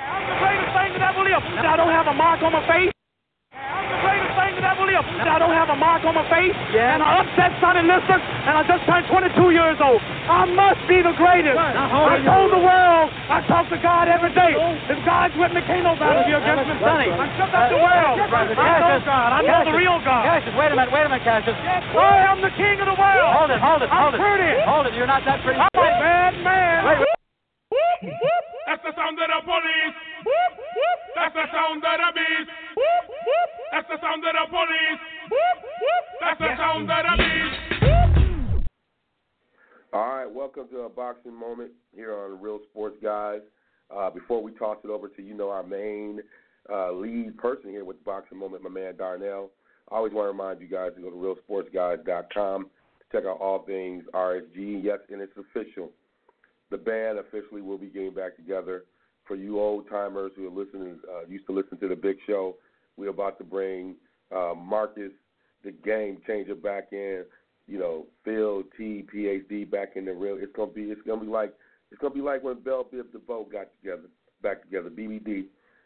[0.00, 1.46] I'm the greatest thing that ever lived.
[1.62, 2.90] I don't have a mark on my face.
[3.54, 5.06] I'm the greatest thing that ever lived.
[5.24, 6.54] I don't have a mark on my face.
[6.74, 6.94] Yeah.
[6.98, 10.02] And I upset Sonny Liston, and I just turned 22 years old.
[10.24, 11.56] I must be the greatest.
[11.56, 13.08] I told the world.
[13.28, 14.56] I talk to God every day.
[14.88, 16.76] If God's with me, can't nobody be against me.
[16.80, 18.16] Sonny, I shook up the uh, world.
[18.20, 19.28] I know God.
[19.32, 20.22] I know the real God.
[20.24, 21.56] Cassius, wait a minute, wait a minute, Cassius.
[21.56, 23.30] I am the king of the world.
[23.36, 24.20] Hold it, hold it, Hold I'm it.
[24.20, 24.52] pretty.
[24.64, 25.60] Hold it, you're not that pretty.
[25.60, 26.84] I'm a bad man.
[26.88, 27.03] Wait, wait.
[28.02, 29.96] That's the sound of the police.
[31.14, 32.50] That's the sound of the beast.
[33.70, 35.00] That's the sound of the police.
[36.20, 38.68] That's the sound of the beast.
[39.92, 43.40] All right, welcome to a boxing moment here on Real Sports Guys.
[43.94, 46.20] Uh, before we toss it over to you know our main
[46.72, 49.50] uh, lead person here with the boxing moment, my man Darnell.
[49.92, 53.64] I always want to remind you guys to go to realsportsguys.com to check out all
[53.64, 54.82] things RSG.
[54.82, 55.90] Yes, and it's official.
[56.74, 58.82] The band officially will be getting back together.
[59.28, 62.56] For you old timers who are listening, uh, used to listen to the Big Show,
[62.96, 63.94] we're about to bring
[64.34, 65.12] uh, Marcus,
[65.62, 67.26] the game changer, back in.
[67.68, 70.36] You know, Phil T, PhD back in the real.
[70.36, 70.82] It's gonna be.
[70.82, 71.54] It's gonna be like.
[71.92, 74.08] It's gonna be like when Bell Biv DeVoe got together,
[74.42, 74.90] back together.
[74.90, 75.44] BBD.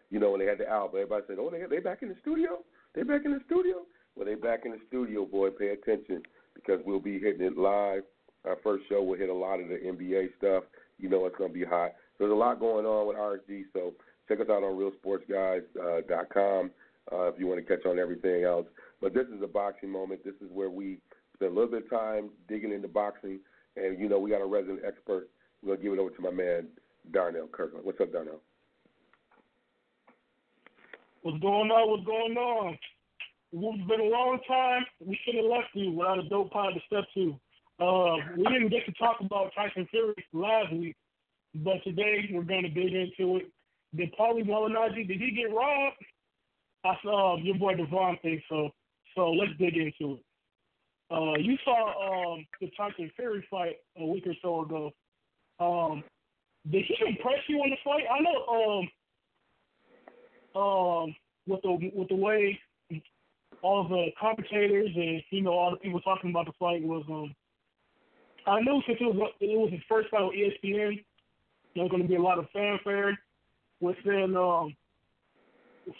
[0.09, 2.16] You know, when they had the album, everybody said, "Oh, they they back in the
[2.22, 2.61] studio.
[2.94, 3.83] They back in the studio."
[4.16, 5.50] Well, they back in the studio, boy.
[5.50, 6.22] Pay attention
[6.55, 8.05] because we'll be hitting it live.
[8.47, 10.64] Our first show will hit a lot of the NBA stuff.
[10.98, 11.92] You know, it's gonna be hot.
[12.16, 13.64] So there's a lot going on with RSG.
[13.72, 13.94] So
[14.28, 16.70] check us out on RealSportsGuys.com
[17.12, 18.66] uh, if you want to catch on everything else.
[19.00, 20.25] But this is a boxing moment.
[20.25, 20.98] This is where we
[21.34, 23.41] spend a little bit of time digging into boxing,
[23.76, 25.28] and you know we got a resident expert.
[25.62, 26.69] We're gonna give it over to my man
[27.12, 27.84] Darnell Kirkland.
[27.84, 28.41] What's up, Darnell?
[31.22, 31.91] What's going on?
[31.91, 32.78] What's going on?
[33.50, 34.84] It's been a long time.
[35.04, 37.38] We should have left you without a dope pod to step to.
[37.81, 40.97] Uh, we didn't get to talk about Tyson Fury last week,
[41.55, 43.47] but today we're going to dig into it.
[43.97, 45.97] Did Paulie Malignaggi, did he get robbed?
[46.84, 48.71] I saw uh, your boy Devon think so.
[49.15, 50.25] So let's dig into it.
[51.11, 54.93] Uh, you saw um, the Tyson Fury fight a week or so ago.
[55.61, 56.05] Um,
[56.71, 58.05] did he impress you in the fight?
[58.12, 58.88] I know
[60.55, 62.59] um, um, with the with the way
[63.62, 67.34] all the commentators and you know all the people talking about the fight was um
[68.48, 71.04] I knew since it was it was his first fight on ESPN,
[71.75, 73.19] there was going to be a lot of fanfare
[73.81, 74.75] within um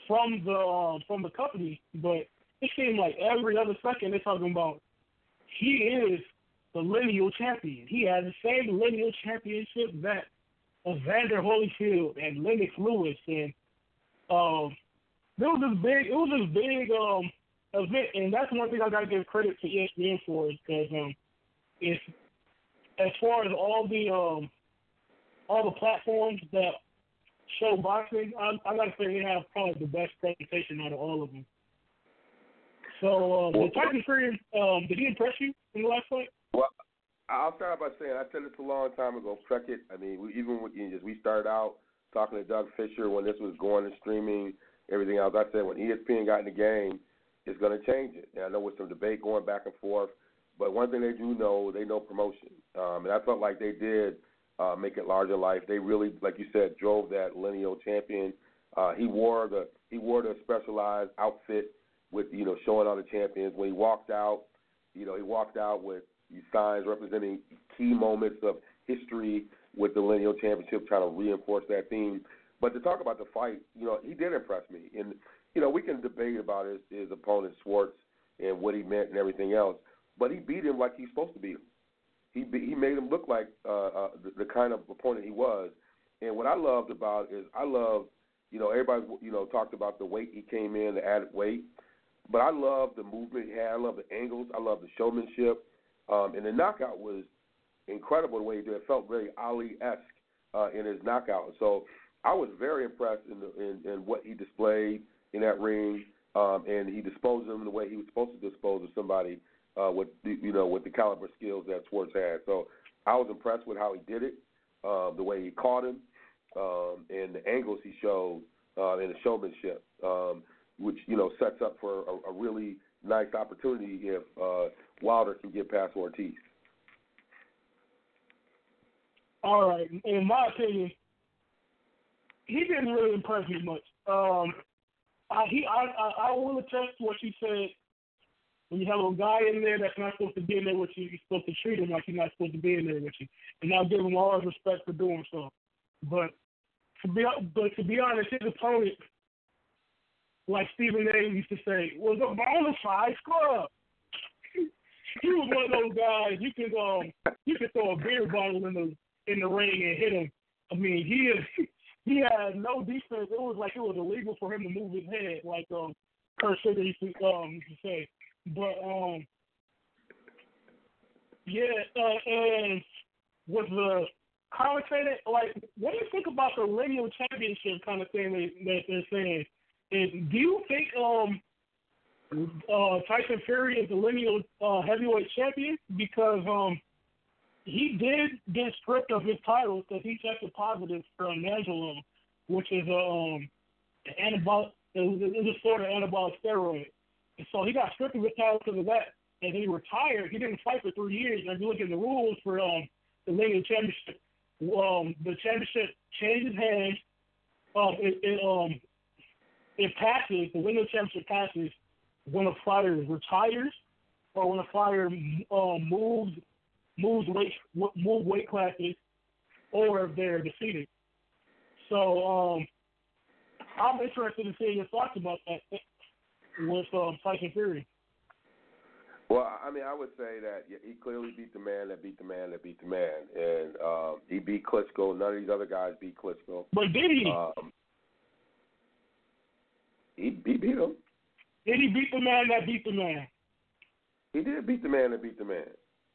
[0.07, 2.27] from the um, from the company, but
[2.61, 4.81] it seemed like every other second they're talking about
[5.61, 6.21] he is
[6.75, 7.87] the lineal champion.
[7.89, 10.25] He has the same lineal championship that
[10.87, 13.53] Evander Holyfield and Lennox Lewis and
[14.31, 14.77] um
[15.39, 17.31] there was this big it was this big um
[17.75, 21.15] event and that's one thing I gotta give credit to ESPN for is because um
[21.81, 22.03] it's
[22.99, 24.51] as far as all the um
[25.49, 26.73] all the platforms that
[27.61, 31.23] show boxing, I, I gotta say they have probably the best presentation out of all
[31.23, 31.47] of them.
[33.01, 36.29] So, um, did Tyson Fury, um, did he impress you in the last fight?
[36.53, 36.69] Well,
[37.29, 39.39] I'll start by saying I said this a long time ago.
[39.49, 39.81] Check it.
[39.93, 41.75] I mean, we, even when you know, we started out
[42.13, 44.55] talking to Doug Fischer when this was going to streaming,
[44.91, 45.35] everything else.
[45.37, 46.99] I said when ESPN got in the game,
[47.47, 48.29] it's going to change it.
[48.35, 50.11] And I know with some debate going back and forth,
[50.59, 53.73] but one thing they do know, they know promotion, um, and I felt like they
[53.73, 54.17] did
[54.59, 55.63] uh, make it larger life.
[55.69, 58.33] They really, like you said, drove that lineal champion.
[58.77, 61.73] Uh, he wore the he wore the specialized outfit
[62.11, 63.53] with you know showing all the champions.
[63.57, 64.43] When he walked out,
[64.95, 66.03] you know he walked out with
[66.53, 67.39] signs representing
[67.77, 68.57] key moments of
[68.87, 69.45] history
[69.77, 72.21] with the lineal championship, trying to reinforce that theme.
[72.61, 75.15] But to talk about the fight, you know he did impress me, and
[75.55, 77.91] you know we can debate about his, his opponent Schwarz
[78.41, 79.77] and what he meant and everything else.
[80.19, 81.63] But he beat him like he's supposed to beat him.
[82.33, 85.31] He be, he made him look like uh, uh, the, the kind of opponent he
[85.31, 85.71] was.
[86.21, 88.07] And what I loved about is I love,
[88.51, 91.65] you know, everybody you know talked about the weight he came in, the added weight,
[92.31, 93.69] but I love the movement he had.
[93.69, 94.49] I love the angles.
[94.55, 95.65] I love the showmanship,
[96.13, 97.25] um, and the knockout was
[97.87, 98.75] incredible the way he did.
[98.75, 100.01] It felt very Ali esque
[100.55, 101.55] uh, in his knockout.
[101.59, 101.85] So
[102.25, 106.05] I was very impressed in, the, in in what he displayed in that ring,
[106.35, 109.39] um, and he disposed of him the way he was supposed to dispose of somebody
[109.81, 112.41] uh, with the, you know with the caliber skills that Schwarz had.
[112.47, 112.69] So
[113.07, 114.35] I was impressed with how he did it,
[114.85, 115.97] uh, the way he caught him,
[116.57, 118.43] um, and the angles he showed,
[118.77, 120.43] uh, and the showmanship, um,
[120.79, 124.71] which you know sets up for a, a really nice opportunity if uh,
[125.03, 126.33] Wilder can get past Ortiz.
[129.45, 130.91] All right, in my opinion,
[132.47, 133.83] he didn't really impress me much.
[134.09, 134.53] Um,
[135.31, 137.69] I, he, I, I, I will attest to what you said.
[138.69, 140.91] When you have a guy in there that's not supposed to be in there with
[140.95, 143.15] you, you're supposed to treat him like he's not supposed to be in there with
[143.19, 143.27] you,
[143.63, 145.49] and I'll give him all his respect for doing so.
[146.03, 146.31] But
[147.03, 147.25] to be,
[147.55, 148.95] but to be honest, his opponent,
[150.49, 151.29] like Stephen A.
[151.29, 153.69] used to say, was a bona fide scrub.
[155.23, 157.13] he was one of those guys you could um
[157.47, 160.31] you could throw a beer bottle in the in the ring and hit him.
[160.73, 161.69] I mean, he is
[162.05, 163.29] he had no defense.
[163.31, 165.95] It was like it was illegal for him to move his head, like um
[166.41, 168.09] Bert Sugar used to um used to say.
[168.55, 169.27] But um
[171.47, 171.65] yeah,
[171.97, 172.83] uh, and
[173.47, 174.05] with the
[174.55, 179.03] commentator, like, what do you think about the lineal championship kind of thing that, they're
[179.11, 179.45] saying?
[179.91, 181.41] And do you think um
[182.69, 186.81] uh Tyson Fury is the lineal uh, heavyweight champion because um
[187.65, 192.03] he did get stripped of his titles because he tested positive for nandrolone,
[192.47, 193.49] which is a um,
[194.07, 196.87] an anabolic, it's a sort of anabolic steroid.
[197.53, 199.15] So he got his titles because of that.
[199.41, 200.31] And he retired.
[200.31, 201.43] He didn't fight for three years.
[201.47, 202.89] And if you look at the rules for um,
[203.27, 204.21] the Lineal Championship,
[204.61, 206.99] um, the championship changes hands.
[207.77, 208.81] Um, it, it um,
[209.77, 210.49] it passes.
[210.53, 211.71] The Lineal Championship passes
[212.25, 213.73] when a fighter retires
[214.35, 216.33] or when a fighter um, moves
[216.99, 218.97] moves weight move weight classes,
[219.71, 220.89] or if they're defeated.
[221.89, 222.67] So um,
[223.81, 225.61] I'm interested in seeing your thoughts about that
[226.61, 227.87] with um, Tyson Fury.
[229.29, 232.25] Well, I mean, I would say that he clearly beat the man that beat the
[232.25, 235.19] man that beat the man, and um, he beat Klitschko.
[235.19, 236.65] None of these other guys beat Klitschko.
[236.73, 237.31] But did he?
[237.31, 237.73] Um,
[240.17, 240.97] he, he beat him.
[241.67, 243.29] Did he beat the man that beat the man?
[244.33, 245.67] He did beat the man that beat the man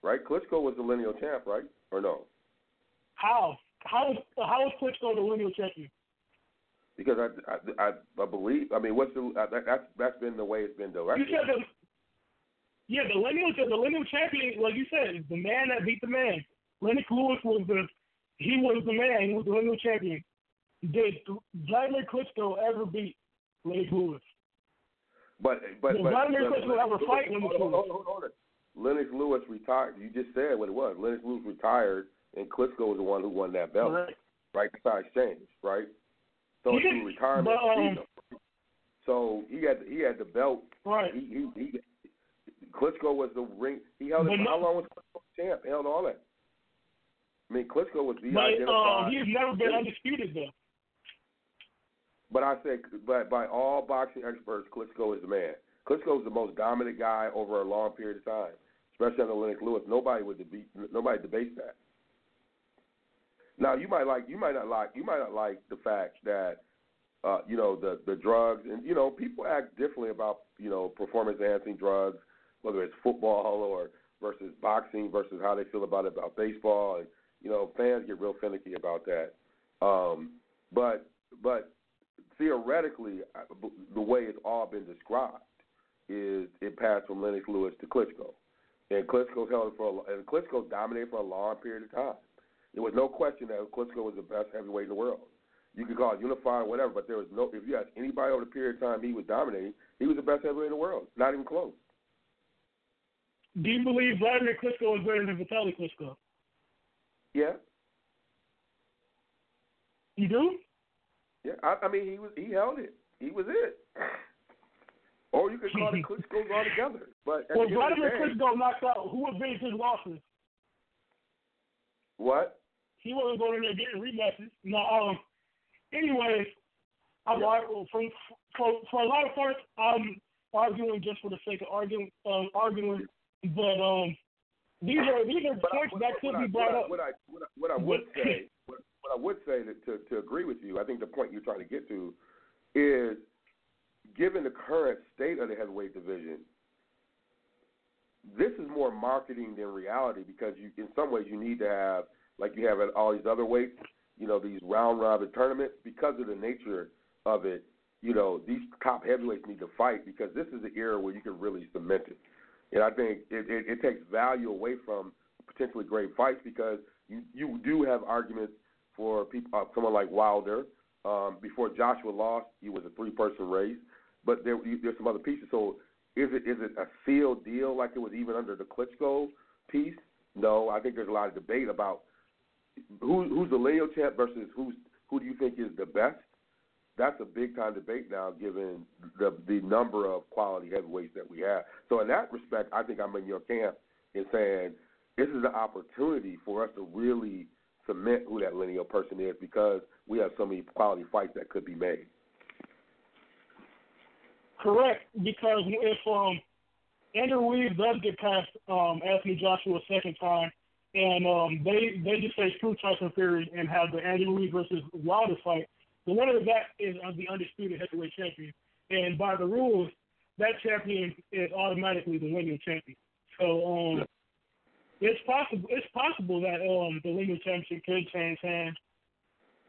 [0.03, 0.23] right?
[0.23, 1.63] Klitschko was the lineal champ, right?
[1.91, 2.21] Or no?
[3.15, 3.57] How?
[3.85, 5.89] How is how is Klitschko the lineal champion?
[6.97, 7.91] Because I, I, I,
[8.21, 8.71] I believe.
[8.71, 11.27] I mean, what's the uh, that, that's that's been the way it's been directed.
[11.27, 11.63] You said the,
[12.87, 16.43] yeah, the lineal the lineal champion, like you said, the man that beat the man.
[16.81, 17.87] Lennox Lewis was the
[18.37, 19.29] he was the man.
[19.29, 20.23] He was the lineal champion.
[20.91, 21.15] Did
[21.67, 23.15] Vladimir Klitschko ever beat
[23.63, 24.21] Lennox Lewis?
[25.41, 27.73] But but, Did but Vladimir but, Klitschko ever fight Lennox Lewis?
[27.73, 28.23] Hold, hold, hold,
[28.75, 29.95] Lennox Lewis retired.
[29.97, 30.95] You just said what it was.
[30.99, 32.07] Lennox Lewis retired,
[32.37, 33.93] and Klitschko was the one who won that belt.
[33.93, 34.15] Right.
[34.53, 35.87] Right, that's exchange, right?
[36.63, 37.97] So he through retirement, um,
[39.05, 40.63] so he had he had the belt.
[40.85, 41.13] Right.
[41.13, 41.79] He, he, he
[42.71, 43.79] Klitschko was the ring.
[43.99, 44.39] He held it.
[44.47, 45.61] How long was Klitschko champ?
[45.63, 46.21] He held all that.
[47.51, 49.05] I mean, Klitschko was the But identified.
[49.05, 50.51] uh, he's never been undisputed though.
[52.31, 55.53] But I said, but by all boxing experts, Klitschko is the man.
[55.87, 58.53] Klitschko is the most dominant guy over a long period of time,
[58.93, 59.83] especially under Lennox Lewis.
[59.87, 61.75] Nobody would debate, nobody debates that.
[63.63, 66.57] Now you might like, you might not like, you might not like the fact that,
[67.23, 70.89] uh, you know, the the drugs and you know people act differently about you know
[70.89, 72.17] performance enhancing drugs,
[72.63, 77.07] whether it's football or versus boxing versus how they feel about it about baseball, and
[77.41, 79.31] you know fans get real finicky about that.
[79.81, 80.31] Um,
[80.73, 81.07] but
[81.41, 81.71] but
[82.37, 83.21] theoretically,
[83.93, 85.37] the way it's all been described
[86.09, 88.33] is it passed from Lennox Lewis to Klitschko,
[88.91, 92.15] and Klitschko held for a, and Klitschko dominated for a long period of time.
[92.73, 95.19] There was no question that Klitschko was the best heavyweight in the world.
[95.75, 97.49] You could call it unified, whatever, but there was no.
[97.53, 100.21] If you ask anybody over the period of time he was dominating, he was the
[100.21, 101.07] best heavyweight in the world.
[101.17, 101.73] Not even close.
[103.61, 106.15] Do you believe Vladimir Klitschko is better than Vitaly Klitschko?
[107.33, 107.53] Yeah,
[110.15, 110.57] You do?
[111.43, 111.53] yeah.
[111.63, 112.93] I, I mean, he was he held it.
[113.19, 113.77] He was it.
[115.31, 117.07] Or you could call it Klitschko's altogether.
[117.25, 119.09] But Well, Vladimir day, Klitschko knocked out.
[119.11, 120.19] Who avenged his losses?
[122.17, 122.59] what?
[123.03, 124.49] He wasn't going in there getting rematches.
[124.63, 124.77] No.
[124.77, 125.19] Um.
[125.93, 126.47] Anyways,
[127.27, 127.45] I'm Yeah.
[127.47, 128.01] arguing for,
[128.57, 129.59] for for a lot of parts.
[129.77, 130.19] I'm
[130.53, 132.11] arguing just for the sake of arguing.
[132.25, 133.07] Um, arguing,
[133.43, 134.15] but um,
[134.81, 136.89] these are these are points that could be brought up.
[136.89, 140.03] What I, what I, what I would say, what, what I would say to, to
[140.09, 142.13] to agree with you, I think the point you're trying to get to
[142.75, 143.17] is,
[144.17, 146.39] given the current state of the heavyweight division,
[148.37, 152.05] this is more marketing than reality because you, in some ways, you need to have
[152.39, 153.77] like you have at all these other weights,
[154.17, 156.89] you know, these round robin tournaments because of the nature
[157.25, 157.63] of it.
[158.01, 161.21] You know, these top heavyweights need to fight because this is the era where you
[161.21, 162.17] can really cement it.
[162.73, 165.13] And I think it, it, it takes value away from
[165.47, 168.53] potentially great fights because you, you do have arguments
[168.95, 170.65] for people, uh, someone like Wilder.
[171.05, 173.77] Um, before Joshua lost, he was a three-person race,
[174.25, 175.47] but there there's some other pieces.
[175.51, 175.75] So
[176.15, 179.27] is it is it a sealed deal like it was even under the Klitschko
[179.69, 179.95] piece?
[180.35, 182.01] No, I think there's a lot of debate about
[182.99, 184.75] who, who's the lineal champ versus who's
[185.09, 186.17] who do you think is the best.
[186.97, 188.85] That's a big time debate now, given
[189.19, 191.63] the the number of quality heavyweights that we have.
[191.89, 193.75] So in that respect, I think I'm in your camp
[194.13, 194.73] in saying
[195.17, 197.47] this is an opportunity for us to really
[197.85, 201.65] cement who that lineal person is because we have so many quality fights that could
[201.65, 202.05] be made.
[204.59, 206.39] Correct, because if um,
[207.15, 210.51] Andrew Ruiz does get past um, Anthony Joshua a second time,
[210.95, 214.83] and um, they they just say screw Tyson Fury and have the Andrew Ruiz versus
[214.93, 215.67] Wilder fight,
[216.05, 218.53] the winner of that is the undisputed heavyweight champion,
[218.89, 219.89] and by the rules,
[220.37, 222.95] that champion is automatically the lineal champion.
[223.39, 224.05] So um,
[225.01, 228.77] it's possible it's possible that um, the lineal championship could change hands.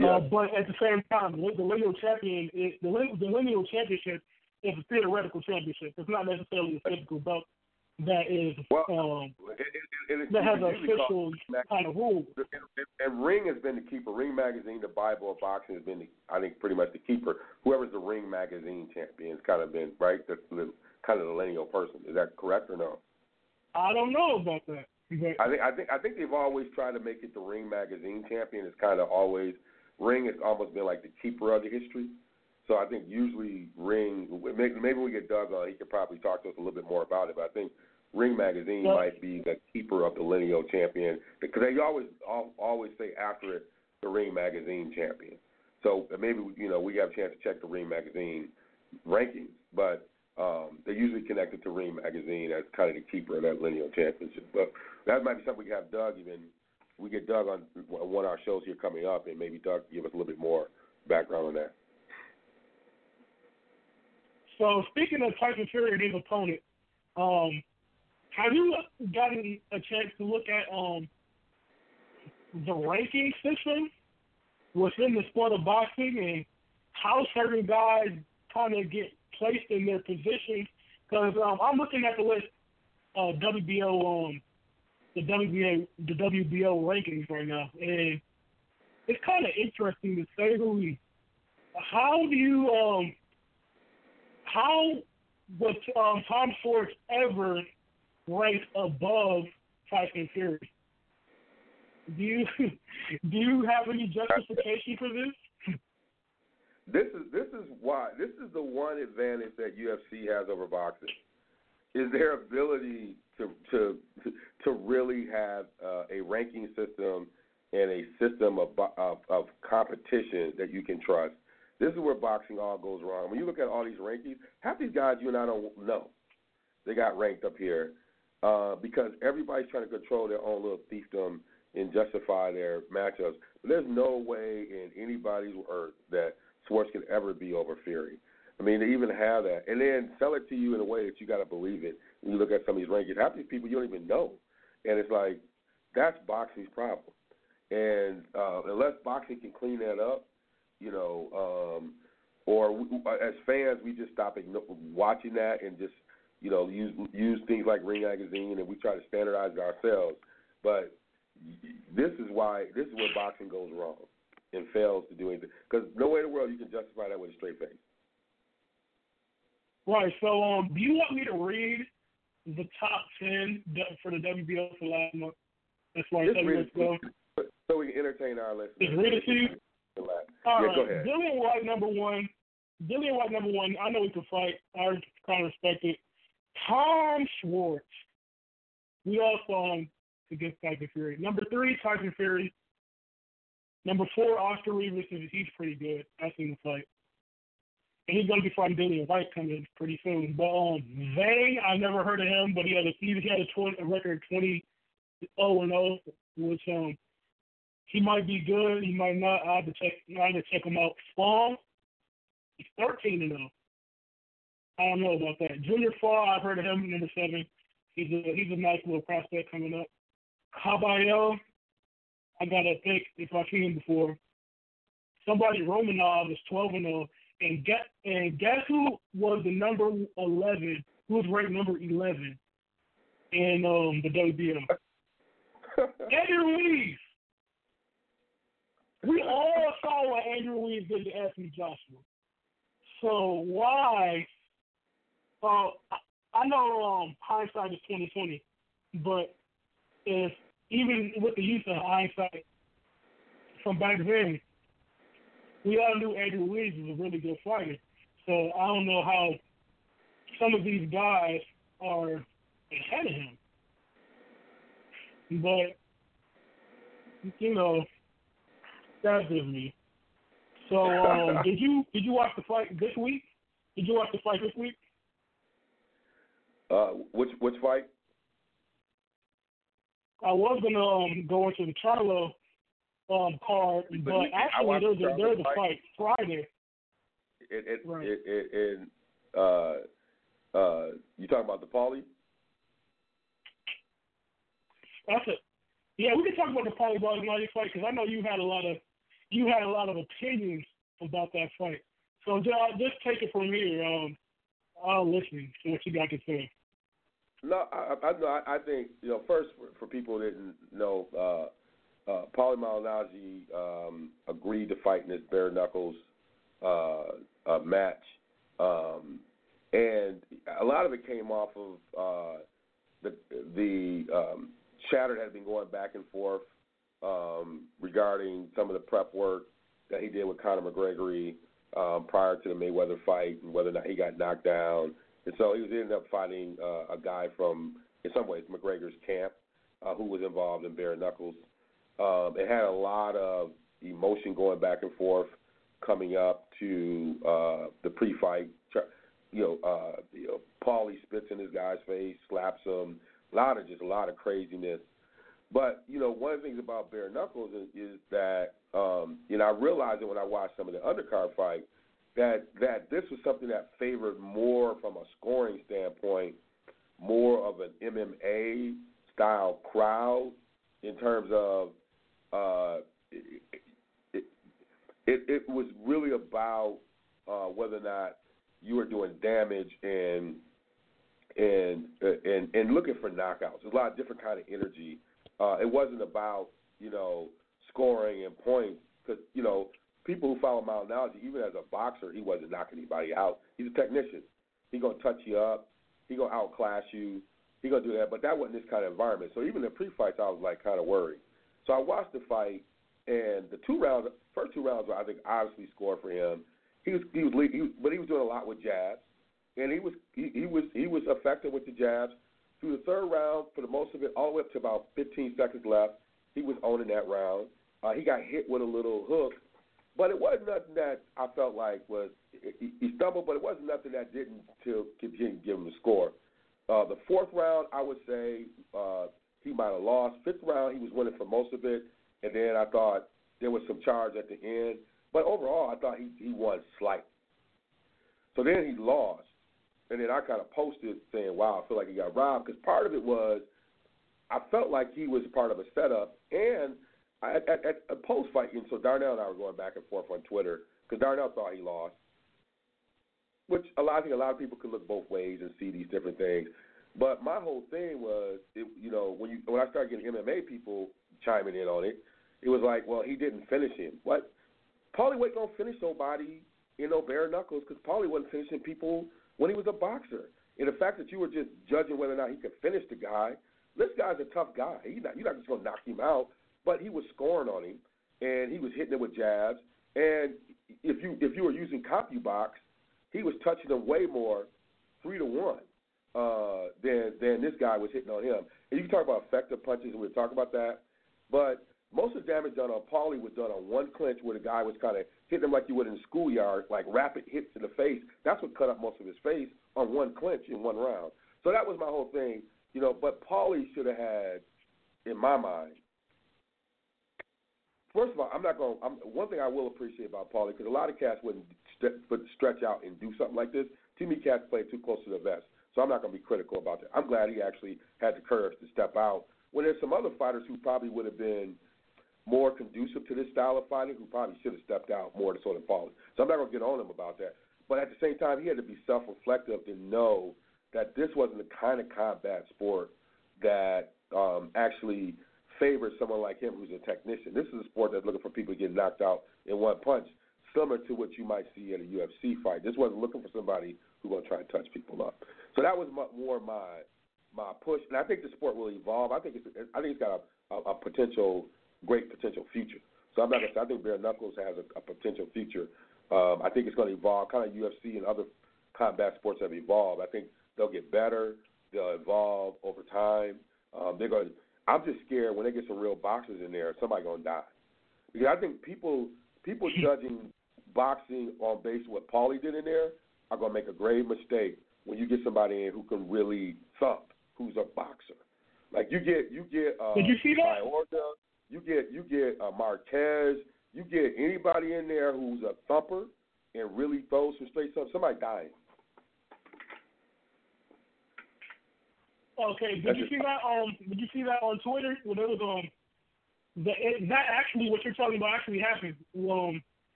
[0.00, 0.16] Uh, yeah.
[0.16, 4.22] Uh, but at the same time, the lineal champion, is, the, the lineal championship
[4.62, 5.92] is a theoretical championship.
[5.96, 7.44] It's not necessarily a physical belt
[8.06, 9.66] that is well, um, it,
[10.08, 11.32] it, it, that has an official
[11.68, 12.24] kind of rule.
[13.00, 14.12] And Ring has been the keeper.
[14.12, 17.36] Ring Magazine, the Bible of boxing, has been, the, I think, pretty much the keeper.
[17.64, 20.72] Whoever's the Ring Magazine champion has kind of been right, the, the
[21.06, 22.00] kind of the lineal person.
[22.08, 22.98] Is that correct or no?
[23.74, 24.86] I don't know about that.
[25.40, 28.24] I think I think I think they've always tried to make it the Ring Magazine
[28.28, 28.64] champion.
[28.64, 29.54] It's kind of always
[29.98, 32.06] Ring has almost been like the keeper of the history.
[32.68, 36.48] So I think usually Ring, maybe we get Doug on, he could probably talk to
[36.48, 37.36] us a little bit more about it.
[37.36, 37.72] But I think
[38.14, 38.94] Ring Magazine yep.
[38.94, 42.06] might be the keeper of the lineal champion because they always
[42.58, 43.66] always say after it
[44.02, 45.36] the Ring Magazine champion.
[45.82, 48.48] So maybe you know we have a chance to check the Ring Magazine
[49.08, 53.42] rankings, but um, they're usually connected to Ring Magazine as kind of the keeper of
[53.42, 54.46] that lineal championship.
[54.52, 54.72] But
[55.06, 56.40] that might be something we can have Doug even.
[56.98, 60.04] We get Doug on one of our shows here coming up, and maybe Doug give
[60.04, 60.68] us a little bit more
[61.08, 61.74] background on that.
[64.58, 66.60] So speaking of Tyson Fury and his opponent,
[67.16, 67.62] um,
[68.36, 68.74] have you
[69.14, 71.08] gotten a chance to look at um,
[72.66, 73.90] the ranking system
[74.74, 76.44] within the sport of boxing and
[76.92, 78.08] how certain guys
[78.52, 80.66] kind of get placed in their positions?
[81.08, 82.46] Because um, I'm looking at the list
[83.16, 84.40] of WBO, um,
[85.14, 88.20] the WBA, the WBO rankings right now, and
[89.08, 91.00] it's kind of interesting to say the least.
[91.90, 93.14] How do you um,
[94.44, 94.92] how
[95.58, 97.60] was um, Tom Schwarz ever
[98.28, 99.44] ranked above
[99.90, 100.70] Tyson Fury?
[102.16, 105.76] Do you do you have any justification for this?
[106.92, 111.08] This is this is why this is the one advantage that UFC has over boxing
[111.94, 113.98] is their ability to to
[114.64, 117.28] to really have uh, a ranking system
[117.72, 121.34] and a system of, of of competition that you can trust
[121.82, 123.28] this is where boxing all goes wrong.
[123.28, 126.10] When you look at all these rankings, half these guys you and I don't know.
[126.86, 127.94] They got ranked up here
[128.42, 131.40] uh, because everybody's trying to control their own little fiefdom
[131.74, 133.34] and justify their matchups.
[133.62, 136.34] But there's no way in anybody's earth that
[136.66, 138.18] Schwarz could ever be over Fury.
[138.60, 141.06] I mean, to even have that, and then sell it to you in a way
[141.06, 141.98] that you got to believe it.
[142.20, 144.32] When you look at some of these rankings, half these people you don't even know,
[144.84, 145.40] and it's like
[145.94, 147.12] that's boxing's problem.
[147.70, 150.26] And uh, unless boxing can clean that up,
[150.80, 151.94] you know, um,
[152.44, 152.86] or we,
[153.22, 154.36] as fans, we just stop
[154.94, 155.94] watching that and just,
[156.42, 160.16] you know, use use things like Ring Magazine and we try to standardize it ourselves.
[160.62, 160.92] But
[161.94, 163.96] this is why this is where boxing goes wrong
[164.52, 167.18] and fails to do anything because no way in the world you can justify that
[167.18, 167.68] with a straight face.
[169.86, 170.12] Right.
[170.20, 171.86] So, um, do you want me to read
[172.46, 173.62] the top ten
[174.02, 175.34] for the WBO for last month
[175.96, 176.98] as far as heavyweights go?
[177.70, 178.76] So we can entertain our listeners.
[178.80, 179.48] Just read it to you.
[180.44, 180.76] All yeah, right.
[180.76, 181.06] Go ahead.
[181.06, 182.28] Dillian Whyte number one.
[182.84, 183.74] Dillian Whyte number one.
[183.80, 184.54] I know he can fight.
[184.76, 185.96] I kind of respect it.
[186.68, 187.82] Tom Schwarz.
[189.04, 189.90] We all saw him
[190.30, 191.16] against Tyson Fury.
[191.18, 192.52] Number three, Tyson Fury.
[193.84, 195.04] Number four, Oscar Rivas.
[195.10, 196.04] He's pretty good.
[196.22, 196.86] I've seen him fight.
[198.08, 200.34] And he's going to be fighting Dillian Whyte coming pretty soon.
[200.36, 200.82] But um,
[201.16, 203.84] Zhang, I never heard of him, but he had a he had a, 20, a
[203.84, 204.64] record 20
[205.38, 205.98] 0 and 0,
[206.36, 206.96] which um
[207.86, 208.82] he might be good.
[208.82, 209.46] He might not.
[209.46, 209.92] I have to check.
[210.18, 210.92] I have to check him out.
[211.12, 211.56] Spawn,
[212.56, 213.50] he's thirteen and zero.
[214.78, 215.62] I don't know about that.
[215.62, 216.90] Junior Fa, I've heard of him.
[216.90, 217.44] Number seven.
[217.94, 219.86] He's a he's a nice little prospect coming up.
[220.62, 221.38] Caballero,
[222.40, 224.16] I gotta think if I've seen him before.
[225.26, 227.06] Somebody Romanov is twelve and zero.
[227.40, 230.82] And get and guess who was the number eleven?
[231.08, 232.38] Who was ranked number eleven
[233.32, 234.66] in um, the WBM.
[235.78, 236.98] Andy Ruiz.
[239.04, 241.98] We all saw what Andrew Ruiz did to Anthony Joshua.
[243.00, 244.26] So why?
[245.42, 245.70] Uh,
[246.34, 248.42] I know um, hindsight is twenty twenty,
[249.04, 249.34] but
[250.06, 250.32] if
[250.70, 252.44] even with the use of hindsight
[253.62, 254.40] from back then,
[255.64, 257.76] we all knew Andrew Ruiz was a really good fighter.
[258.26, 259.30] So I don't know how
[260.40, 261.40] some of these guys
[261.80, 263.38] are ahead of him.
[265.42, 265.76] But
[267.38, 267.84] you know,
[269.02, 269.74] that's just me.
[270.68, 273.22] So um, did you did you watch the fight this week?
[273.76, 274.74] Did you watch the fight this week?
[276.72, 277.86] Uh, which which fight?
[280.24, 282.32] I was gonna um, go into the Charlo
[283.10, 286.48] um, card, but, but actually there's a there's a fight Friday.
[287.50, 288.06] It it right.
[288.06, 288.88] it, it, it
[289.36, 290.86] uh uh
[291.18, 292.04] you talking about the Paulie?
[295.08, 295.40] That's it.
[295.98, 298.42] Yeah, we can talk about the Paulie Malignaggi fight because I know you had a
[298.42, 298.78] lot of
[299.28, 300.64] you had a lot of opinions
[301.02, 301.82] about that fight.
[302.24, 303.84] So just, just take it from here.
[303.84, 304.16] Um,
[304.86, 306.50] I'll listen to what you got to say.
[307.42, 309.20] No, I, I, I think you know.
[309.26, 312.24] First, for, for people that didn't know, uh, uh,
[313.54, 315.96] um, agreed to fight in this bare knuckles
[316.64, 317.02] uh,
[317.46, 318.02] uh, match,
[318.60, 319.18] um,
[319.72, 320.22] and
[320.60, 322.38] a lot of it came off of uh,
[323.02, 323.12] the
[323.56, 324.50] the um,
[324.90, 326.42] chatter that had been going back and forth
[327.02, 329.44] um, regarding some of the prep work
[329.90, 331.34] that he did with Conor McGregor
[331.76, 334.92] um, prior to the Mayweather fight and whether or not he got knocked down.
[335.26, 338.94] And so he was ended up fighting uh, a guy from, in some ways, McGregor's
[339.06, 339.32] camp,
[339.84, 341.34] uh, who was involved in bare knuckles.
[341.98, 343.50] Um, it had a lot of
[343.82, 345.28] emotion going back and forth
[345.84, 348.48] coming up to uh, the pre-fight.
[349.34, 353.00] You know, uh, you know, Paulie spits in this guy's face, slaps him.
[353.32, 354.80] A lot of just a lot of craziness.
[355.52, 359.38] But you know, one of the things about bare knuckles is, is that um, you
[359.38, 361.64] know I realized it when I watched some of the undercard fight
[362.16, 366.34] that that this was something that favored more from a scoring standpoint,
[367.00, 368.74] more of an MMA
[369.14, 370.32] style crowd
[370.82, 371.68] in terms of
[372.32, 372.76] uh,
[373.10, 374.24] it,
[375.06, 376.78] it, it, was really about
[377.28, 378.16] uh, whether or not
[378.62, 380.36] you were doing damage and
[381.36, 383.60] and and and looking for knockouts.
[383.62, 384.98] There's a lot of different kind of energy
[385.42, 386.48] uh, it wasn't about
[386.78, 387.28] you know
[387.68, 389.68] scoring and points because you know
[390.04, 393.38] people who follow Malignaggi, even as a boxer, he wasn't knocking anybody out.
[393.56, 394.22] He's a technician.
[394.70, 395.68] He gonna touch you up.
[396.08, 397.20] He gonna outclass you.
[397.62, 398.10] He gonna do that.
[398.10, 399.32] But that wasn't this kind of environment.
[399.34, 401.20] So even in pre-fights, I was like kind of worried.
[401.66, 402.62] So I watched the fight,
[403.06, 406.40] and the two rounds, first two rounds, were, I think obviously scored for him.
[406.84, 409.00] He was he was, he was but he was doing a lot with jabs,
[409.56, 412.12] and he was he, he was he was effective with the jabs.
[412.60, 414.86] Through the third round, for the most of it, all the way up to about
[414.94, 415.94] 15 seconds left,
[416.36, 417.46] he was owning that round.
[417.82, 419.32] Uh, he got hit with a little hook,
[419.96, 422.10] but it wasn't nothing that I felt like was
[422.58, 426.12] he, he stumbled, but it wasn't nothing that didn't to to give him the score.
[426.68, 428.42] Uh, the fourth round, I would say
[428.76, 429.06] uh,
[429.44, 430.16] he might have lost.
[430.24, 431.84] Fifth round, he was winning for most of it,
[432.22, 433.08] and then I thought
[433.40, 434.76] there was some charge at the end.
[435.12, 437.04] But overall, I thought he he won slight.
[438.36, 439.24] So then he lost.
[439.90, 442.60] And then I kind of posted saying, "Wow, I feel like he got robbed." Because
[442.62, 443.42] part of it was,
[444.30, 446.74] I felt like he was part of a setup, and
[447.22, 449.84] at, at, at a post fight, and so Darnell and I were going back and
[449.86, 451.94] forth on Twitter because Darnell thought he lost,
[453.48, 455.70] which a lot, I think a lot of people could look both ways and see
[455.70, 456.48] these different things.
[456.98, 460.46] But my whole thing was, it, you know, when you when I started getting MMA
[460.46, 460.88] people
[461.24, 461.98] chiming in on it,
[462.42, 463.92] it was like, well, he didn't finish him.
[464.02, 464.30] What?
[464.96, 466.42] Paulie wasn't gonna finish nobody
[466.78, 469.06] in no bare knuckles because Paulie wasn't finishing people
[469.38, 470.28] when he was a boxer.
[470.58, 472.96] And the fact that you were just judging whether or not he could finish the
[472.96, 473.32] guy,
[473.76, 474.76] this guy's a tough guy.
[474.84, 476.28] He's not, you're not just to knock him out,
[476.64, 477.76] but he was scoring on him,
[478.20, 479.58] and he was hitting him with jabs.
[479.96, 480.34] And
[480.82, 482.50] if you if you were using CompuBox,
[483.10, 484.46] he was touching him way more,
[485.02, 485.60] three to one,
[486.14, 488.44] uh, than than this guy was hitting on him.
[488.70, 490.80] And you can talk about effective punches, and we'll talk about that.
[491.30, 494.44] But most of the damage done on Paulie was done on one clinch where the
[494.44, 497.46] guy was kind of hitting him like you would in the schoolyard, like rapid hits
[497.54, 498.00] to the face.
[498.24, 501.12] That's what cut up most of his face on one clinch in one round.
[501.44, 502.96] So that was my whole thing, you know.
[502.98, 504.40] But Paulie should have had,
[505.04, 505.72] in my mind,
[507.94, 508.76] first of all, I'm not going.
[508.82, 511.44] I'm one thing I will appreciate about Paulie because a lot of cats wouldn't
[511.78, 511.94] st-
[512.34, 513.66] stretch out and do something like this.
[513.98, 516.24] Too many cats play too close to the vest, so I'm not going to be
[516.24, 516.90] critical about that.
[516.94, 519.24] I'm glad he actually had the courage to step out.
[519.52, 521.54] When there's some other fighters who probably would have been
[522.26, 525.42] more conducive to this style of fighting, who probably should have stepped out more to
[525.42, 525.90] sort of Paulie.
[526.16, 527.34] So I'm not going to get on him about that.
[527.68, 530.34] But at the same time, he had to be self-reflective to know
[530.72, 532.90] that this wasn't the kind of combat sport
[533.42, 535.14] that um, actually
[535.58, 537.34] favors someone like him who's a technician.
[537.34, 540.06] This is a sport that's looking for people to get knocked out in one punch,
[540.54, 542.64] similar to what you might see in a UFC fight.
[542.64, 545.22] This wasn't looking for somebody who's going to try and touch people up.
[545.56, 546.82] So that was my, more my
[547.34, 549.10] my push, and I think the sport will evolve.
[549.10, 551.46] I think it's I think it's got a, a, a potential
[551.86, 552.78] great potential future.
[553.14, 555.68] So I'm not gonna say I think bare knuckles has a, a potential future.
[556.12, 558.24] Um, I think it's going to evolve, kind of UFC and other
[558.76, 560.02] combat sports have evolved.
[560.02, 561.36] I think they'll get better.
[561.72, 563.36] They'll evolve over time.
[563.78, 564.30] Um, they're going.
[564.68, 567.42] I'm just scared when they get some real boxers in there, somebody gonna die.
[568.12, 569.08] Because I think people
[569.42, 570.18] people judging
[570.74, 572.90] boxing on base what Paulie did in there
[573.30, 577.12] are gonna make a grave mistake when you get somebody in who can really thump,
[577.34, 578.14] who's a boxer.
[578.72, 580.62] Like you get you get uh Did you see that?
[580.64, 581.12] Mayorga,
[581.50, 583.38] you get you get uh, Marquez,
[583.72, 586.04] you get anybody in there who's a thumper
[586.54, 588.48] and really throws some straight stuff, somebody dying.
[592.38, 593.38] Okay, did you see that?
[593.44, 594.96] Um, did you see that on Twitter?
[595.04, 598.96] When it was um, the, it, that actually what you're talking about actually happened.
[599.16, 599.62] Um,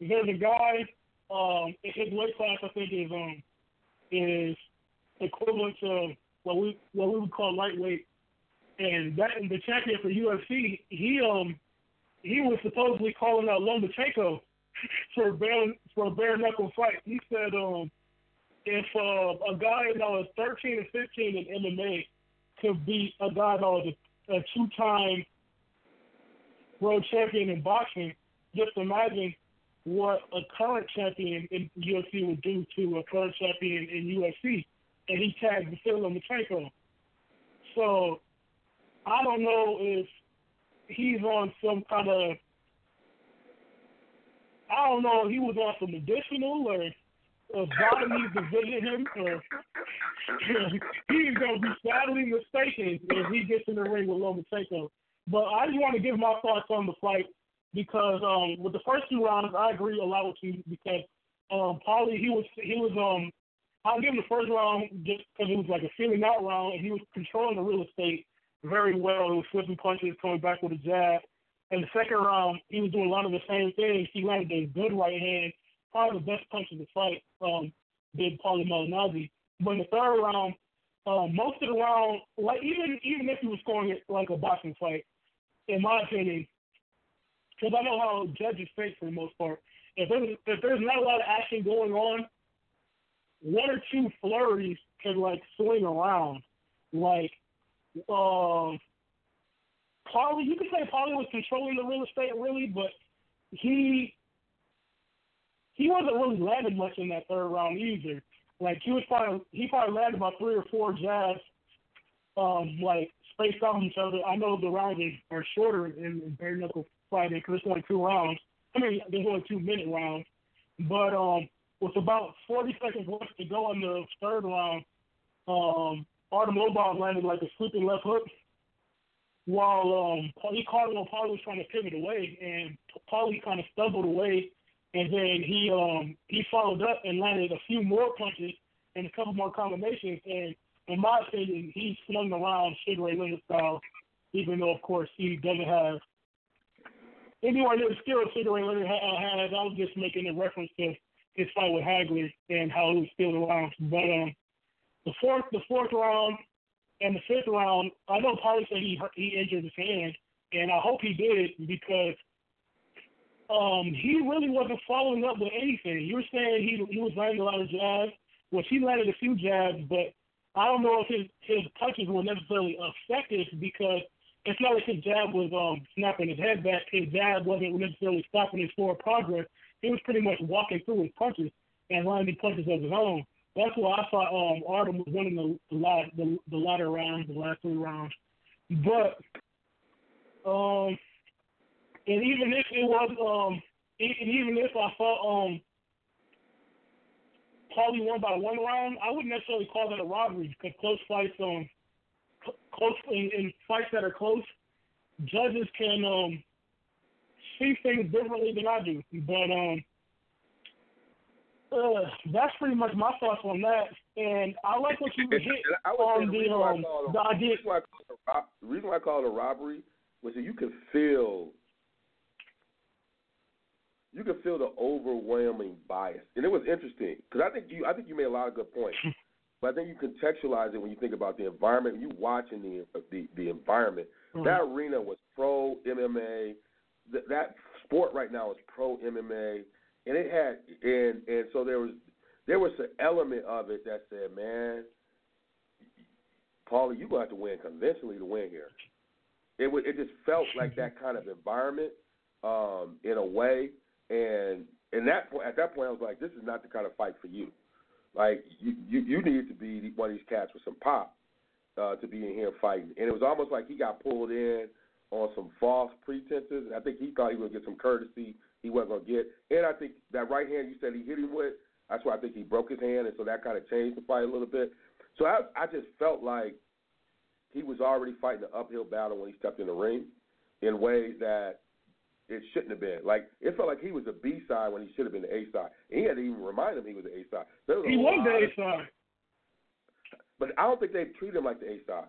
[0.00, 0.86] there's a guy
[1.30, 3.42] um his weight class I think is um
[4.10, 4.56] is
[5.20, 6.12] equivalent to
[6.44, 8.06] what we what we would call lightweight,
[8.78, 11.58] and that the champion for UFC he um
[12.22, 14.40] he was supposedly calling out Lomachenko
[15.14, 17.00] for a bare for a bare knuckle fight.
[17.04, 17.90] He said um
[18.68, 22.06] if uh, a guy that was 13 and 15 in MMA
[22.60, 23.94] could beat a guy that was
[24.28, 25.24] a, a two-time
[26.80, 28.14] world champion in boxing,
[28.54, 29.34] just imagine
[29.84, 34.64] what a current champion in UFC would do to a current champion in UFC.
[35.08, 36.70] And he tagged Vasily Lomachenko.
[37.74, 38.20] So
[39.06, 40.06] I don't know if
[40.88, 42.36] he's on some kind of
[44.70, 46.90] I don't know if he was on some medicinal or
[47.50, 49.06] if God needs to visit him
[51.08, 54.88] he's gonna be sadly mistaken if he gets in the ring with Lomachenko.
[55.26, 57.26] But I just want to give my thoughts on the fight
[57.74, 61.02] because um with the first two rounds I agree a lot with you because
[61.50, 63.30] um Paulie he was he was um
[63.84, 66.74] I'll give him the first round just because it was like a feeling out round
[66.74, 68.26] and he was controlling the real estate
[68.64, 69.30] very well.
[69.30, 71.22] He was flipping punches, coming back with a jab.
[71.70, 74.08] And the second round, he was doing a lot of the same things.
[74.12, 75.52] He landed a good right hand,
[75.92, 77.72] probably the best punch of the fight, um,
[78.16, 79.30] did Paulie Malignaggi.
[79.60, 80.54] But in the third round,
[81.06, 84.36] um, most of the round, like even even if he was scoring it like a
[84.36, 85.04] boxing fight,
[85.68, 86.46] in my opinion,
[87.54, 89.60] because I know how judges think for the most part.
[89.96, 92.26] If there's if there's not a lot of action going on,
[93.40, 96.42] one or two flurries can like swing around.
[96.92, 97.32] Like
[98.08, 98.78] um
[100.14, 102.90] Paulie you could say Paulie was controlling the real estate really, but
[103.50, 104.14] he
[105.78, 108.20] he wasn't really landing much in that third round either.
[108.60, 111.40] Like he was probably he probably landed about three or four jabs,
[112.36, 114.18] um, like spaced out each other.
[114.26, 118.04] I know the rounds are, shorter in, in bare knuckle fighting because there's only two
[118.04, 118.40] rounds.
[118.74, 120.26] I mean, there's only two minute rounds,
[120.80, 121.48] but um,
[121.80, 124.84] with about 40 seconds left to go in the third round,
[125.46, 128.24] um, Artem Lobov landed like a sweeping left hook,
[129.46, 132.76] while um, he caught Paulie was trying to pivot away, and
[133.10, 134.50] Paulie kind of stumbled away
[134.94, 138.52] and then he um he followed up and landed a few more punches
[138.96, 140.20] and a couple more combinations.
[140.24, 140.54] And
[140.88, 143.80] in my opinion, he swung around Sugar Ray Leonard style,
[144.32, 145.98] even though of course he doesn't have
[147.42, 149.50] anywhere near the skill Sugar Ray Leonard has.
[149.52, 150.94] I was just making a reference to
[151.34, 153.72] his fight with Hagler and how he was still around.
[153.78, 154.34] But um,
[155.04, 156.38] the fourth the fourth round
[157.00, 160.16] and the fifth round, I know Paulie said he he injured his hand,
[160.52, 162.14] and I hope he did because
[163.50, 166.04] um, he really wasn't following up with anything.
[166.04, 168.12] You were saying he he was landing a lot of jabs,
[168.50, 170.12] which he landed a few jabs, but
[170.54, 174.02] I don't know if his his punches were necessarily effective because
[174.44, 176.82] it's not like his jab was um snapping his head back.
[176.90, 179.46] His jab wasn't necessarily stopping his forward progress.
[179.82, 181.50] He was pretty much walking through his punches
[181.90, 183.24] and landing punches of his own.
[183.56, 187.38] That's why I thought um Artem was winning the the, the, the latter rounds, the
[187.38, 188.12] last three rounds.
[188.70, 189.16] But
[190.44, 190.98] um
[192.08, 193.62] and even if it was um
[194.00, 195.60] and even if I thought um
[197.76, 201.34] Paulie won by one round, I wouldn't necessarily call that a robbery because close fights
[201.40, 201.68] um
[202.72, 204.42] close in, in fights that are close,
[205.24, 206.42] judges can um
[207.58, 209.02] see things differently than I do.
[209.26, 209.84] But um
[211.70, 213.88] uh, that's pretty much my thoughts on that.
[214.16, 215.42] And I like what you hit
[215.84, 217.56] I on the, um, the idea.
[218.62, 219.82] The reason why I call it a robbery
[220.22, 221.52] was that you could feel
[224.12, 227.92] you could feel the overwhelming bias, and it was interesting because I think you I
[227.92, 228.98] think you made a lot of good points.
[229.60, 232.00] but I think you contextualize it when you think about the environment.
[232.00, 234.08] You watching the the, the environment.
[234.34, 234.44] Mm-hmm.
[234.44, 236.54] That arena was pro MMA.
[237.12, 239.62] That, that sport right now is pro MMA,
[240.06, 241.90] and it had and and so there was
[242.46, 244.84] there was an element of it that said, man,
[246.70, 248.70] Paulie, you gonna have to win conventionally to win here.
[249.58, 251.92] It would it just felt like that kind of environment
[252.44, 253.70] um, in a way,
[254.10, 256.96] and and that at that point I was like, this is not the kind of
[256.96, 257.48] fight for you.
[258.14, 261.14] Like you you, you need to be one of these cats with some pop
[261.80, 264.66] uh, to be in here fighting, and it was almost like he got pulled in
[265.10, 266.72] on some false pretenses.
[266.74, 269.72] I think he thought he would get some courtesy he wasn't gonna get, and I
[269.72, 271.54] think that right hand you said he hit him with.
[271.88, 274.02] That's why I think he broke his hand, and so that kind of changed the
[274.02, 274.72] fight a little bit.
[275.18, 276.54] So I I just felt like
[277.52, 280.04] he was already fighting an uphill battle when he stepped in the ring
[280.62, 281.60] in ways that
[282.28, 283.00] it shouldn't have been.
[283.04, 285.34] Like it felt like he was a B side when he should have been the
[285.34, 285.70] A side.
[285.90, 287.46] And he had to even remind him he was the A side.
[287.66, 288.88] Was he was the A side.
[290.38, 292.08] But I don't think they treat him like the A side.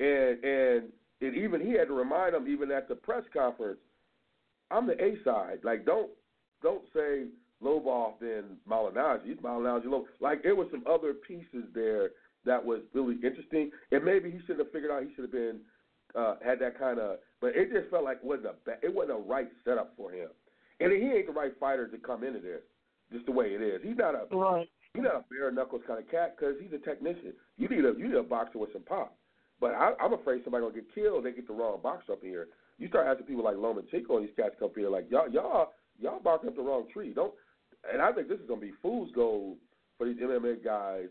[0.00, 3.80] And and and even he had to remind him even at the press conference,
[4.70, 5.60] I'm the A side.
[5.62, 6.10] Like don't
[6.62, 7.26] don't say
[7.62, 9.26] Lobov then Malignaggi.
[9.26, 10.06] He's Malignaggi low.
[10.20, 12.10] Like there was some other pieces there
[12.44, 13.70] that was really interesting.
[13.92, 15.60] And maybe he should have figured out he should have been
[16.14, 19.18] uh, had that kind of, but it just felt like it wasn't a it wasn't
[19.18, 20.28] a right setup for him.
[20.80, 22.62] And he ain't the right fighter to come into this,
[23.12, 23.80] just the way it is.
[23.82, 24.68] He's not a right.
[24.94, 27.32] he's not a bare knuckles kind of cat because he's a technician.
[27.56, 29.16] You need a you need a boxer with some pop.
[29.60, 31.24] But I, I'm afraid somebody gonna get killed.
[31.24, 32.48] They get the wrong boxer up here.
[32.78, 35.72] You start asking people like Lomachenko and these cats come up here like y'all y'all
[35.98, 37.12] y'all barking up the wrong tree.
[37.12, 37.34] Don't.
[37.92, 39.56] And I think this is gonna be fool's gold
[39.98, 41.06] for these MMA guys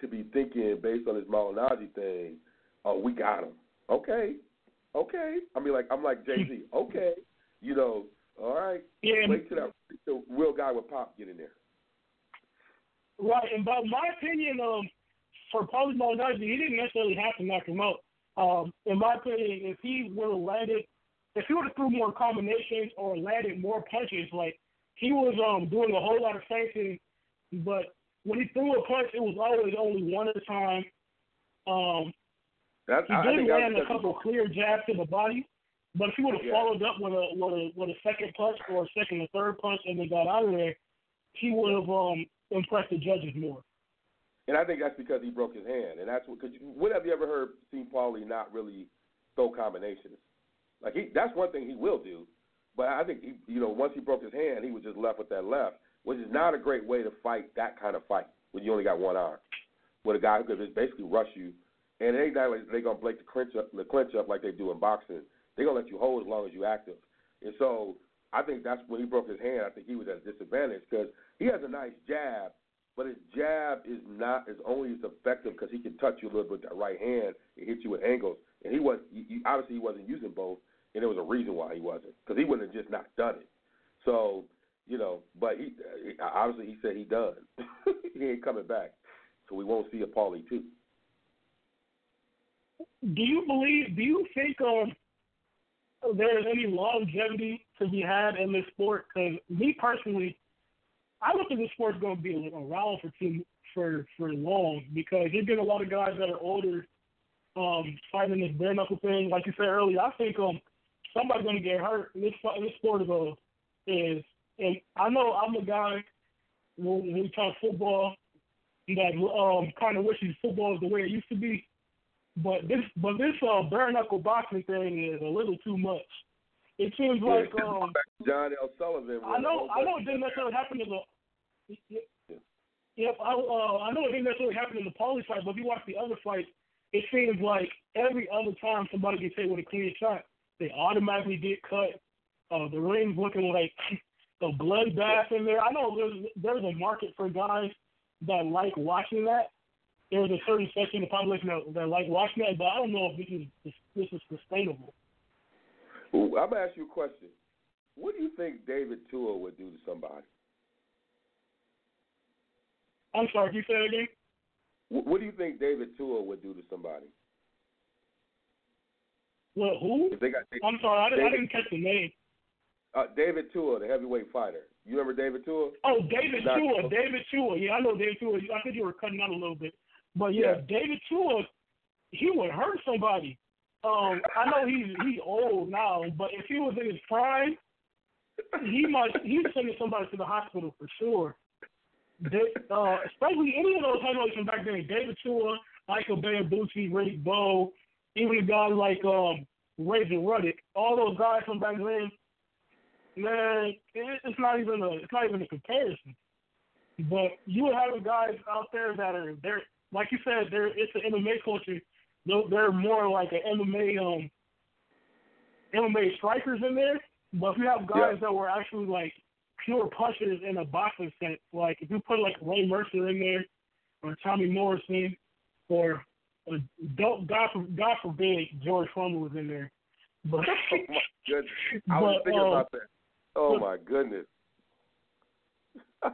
[0.00, 2.36] to be thinking based on this Malignaggi thing.
[2.84, 3.52] Oh, we got him
[3.90, 4.34] okay,
[4.94, 5.38] okay.
[5.54, 6.64] I mean, like I'm like Jay Z.
[6.74, 7.14] Okay,
[7.60, 8.04] you know,
[8.40, 8.82] all right.
[9.02, 9.26] Yeah.
[9.28, 9.72] Wait till that
[10.06, 11.52] the real guy with pop get in there.
[13.20, 14.88] Right, and by my opinion, um,
[15.50, 17.96] for Paulie Malignaggi, he didn't necessarily have to knock him out.
[18.36, 20.84] Um, in my opinion, if he would have landed,
[21.34, 24.58] if he would have threw more combinations or landed more punches, like
[24.94, 26.98] he was um doing a whole lot of feinting,
[27.64, 30.84] but when he threw a punch, it was always only one at a time.
[31.66, 32.12] Um,
[32.88, 35.46] that's, he did land a couple clear jabs to the body,
[35.94, 36.52] but if he would have yeah.
[36.52, 39.58] followed up with a with a with a second punch or a second or third
[39.58, 40.74] punch and then got out of there,
[41.34, 43.62] he would have um impressed the judges more.
[44.48, 46.40] And I think that's because he broke his hand, and that's what.
[46.40, 48.86] Cause when have you ever heard seen Paulie not really
[49.34, 50.16] throw combinations?
[50.82, 52.26] Like he, that's one thing he will do,
[52.74, 55.18] but I think he, you know, once he broke his hand, he was just left
[55.18, 58.26] with that left, which is not a great way to fight that kind of fight
[58.52, 59.38] when you only got one arm,
[60.04, 61.52] with a guy who could just basically rush you
[62.00, 64.52] and it ain't like they're gonna break the clinch up the clinch up like they
[64.52, 65.22] do in boxing.
[65.56, 66.96] They're gonna let you hold as long as you're active.
[67.42, 67.96] And so
[68.32, 69.62] I think that's when he broke his hand.
[69.66, 71.08] I think he was at a disadvantage because
[71.38, 72.52] he has a nice jab,
[72.96, 76.30] but his jab is not is only as effective because he can touch you a
[76.30, 78.36] little bit with that right hand and hit you with angles.
[78.64, 80.58] And he was he, obviously he wasn't using both,
[80.94, 83.36] and there was a reason why he wasn't because he wouldn't have just not done
[83.36, 83.48] it.
[84.04, 84.44] So
[84.86, 85.74] you know, but he
[86.22, 87.34] obviously he said he done.
[88.14, 88.92] he ain't coming back,
[89.48, 90.62] so we won't see a Paulie too
[93.14, 93.96] do you believe?
[93.96, 94.92] Do you think um
[96.16, 99.06] there is any longevity to be had in this sport?
[99.14, 100.36] Because me personally,
[101.22, 105.28] I don't think this sport's going to be around for too for for long because
[105.32, 106.86] you're getting a lot of guys that are older
[107.56, 109.28] um fighting this bare knuckle thing.
[109.30, 110.60] Like you said earlier, I think um
[111.16, 112.10] somebody's going to get hurt.
[112.14, 113.32] This this sport is a
[113.86, 114.24] is
[114.58, 116.04] and I know I'm a guy
[116.76, 118.14] when we talk football
[118.88, 121.66] that um kind of wishes football is the way it used to be.
[122.42, 126.06] But this, but this uh, bare knuckle boxing thing is a little too much.
[126.78, 127.92] It seems like um,
[128.24, 128.70] John L.
[128.78, 129.20] Sullivan.
[129.26, 131.98] I know, I know it didn't necessarily happen to the.
[132.96, 135.56] Yep, I, uh, I know it didn't necessarily happen in the Paulie fight, but if
[135.56, 136.48] you watch the other fights,
[136.92, 140.22] it seems like every other time somebody gets hit with a clean shot,
[140.58, 142.00] they automatically get cut.
[142.50, 143.72] Uh, the ring's looking like
[144.42, 145.60] a bloodbath in there.
[145.60, 147.70] I know there's there's a market for guys
[148.26, 149.50] that like watching that,
[150.10, 152.92] there's a certain section of the population that, that like watching that, but I don't
[152.92, 154.94] know if this is this is sustainable.
[156.14, 157.28] Ooh, I'm gonna ask you a question.
[157.94, 160.24] What do you think David Tua would do to somebody?
[163.14, 164.08] I'm sorry, can you say that again?
[164.90, 167.06] What do you think David Tua would do to somebody?
[169.54, 170.08] Well, who?
[170.12, 172.12] If they got, I'm sorry, I didn't, David, I didn't catch the name.
[172.94, 174.68] Uh, David Tua, the heavyweight fighter.
[174.86, 175.70] You remember David Tua?
[175.84, 176.88] Oh, David Tua.
[176.88, 177.58] David Tua.
[177.58, 178.38] Yeah, I know David Tua.
[178.38, 179.74] I think you were cutting out a little bit.
[180.18, 180.60] But yeah, yeah.
[180.68, 181.42] David Tua,
[182.10, 183.38] he would hurt somebody.
[183.84, 187.56] Um, I know he's he's old now, but if he was in his prime,
[188.64, 191.36] he might he's sending somebody to the hospital for sure.
[192.20, 197.22] they, uh, especially any of those heavyweights from back then, David Tua, Michael Bootsy, Riddick
[197.22, 197.72] Bowe,
[198.16, 199.46] even guys like um,
[199.78, 202.10] Razor Ruddock, all those guys from back then,
[203.16, 206.16] man, it, it's not even a it's not even a comparison.
[207.08, 210.92] But you would have guys out there that are they're like you said, they're it's
[210.94, 211.80] an MMA culture.
[212.26, 214.30] They're, they're more like an MMA um
[215.74, 216.98] MMA strikers in there.
[217.34, 218.20] But if you have guys Yeah.
[218.22, 219.12] that were actually like
[219.64, 223.44] pure punchers in a boxing sense, like if you put like Ray Mercer in there
[224.02, 225.16] or Tommy Morrison
[225.68, 226.04] or
[226.50, 226.56] uh,
[226.96, 229.70] don't God for, God forbid George Foreman was in there.
[230.24, 230.40] But
[230.72, 231.52] Oh my goodness.
[231.90, 232.88] I was But, thinking uh, about that.
[233.36, 234.26] Oh my goodness.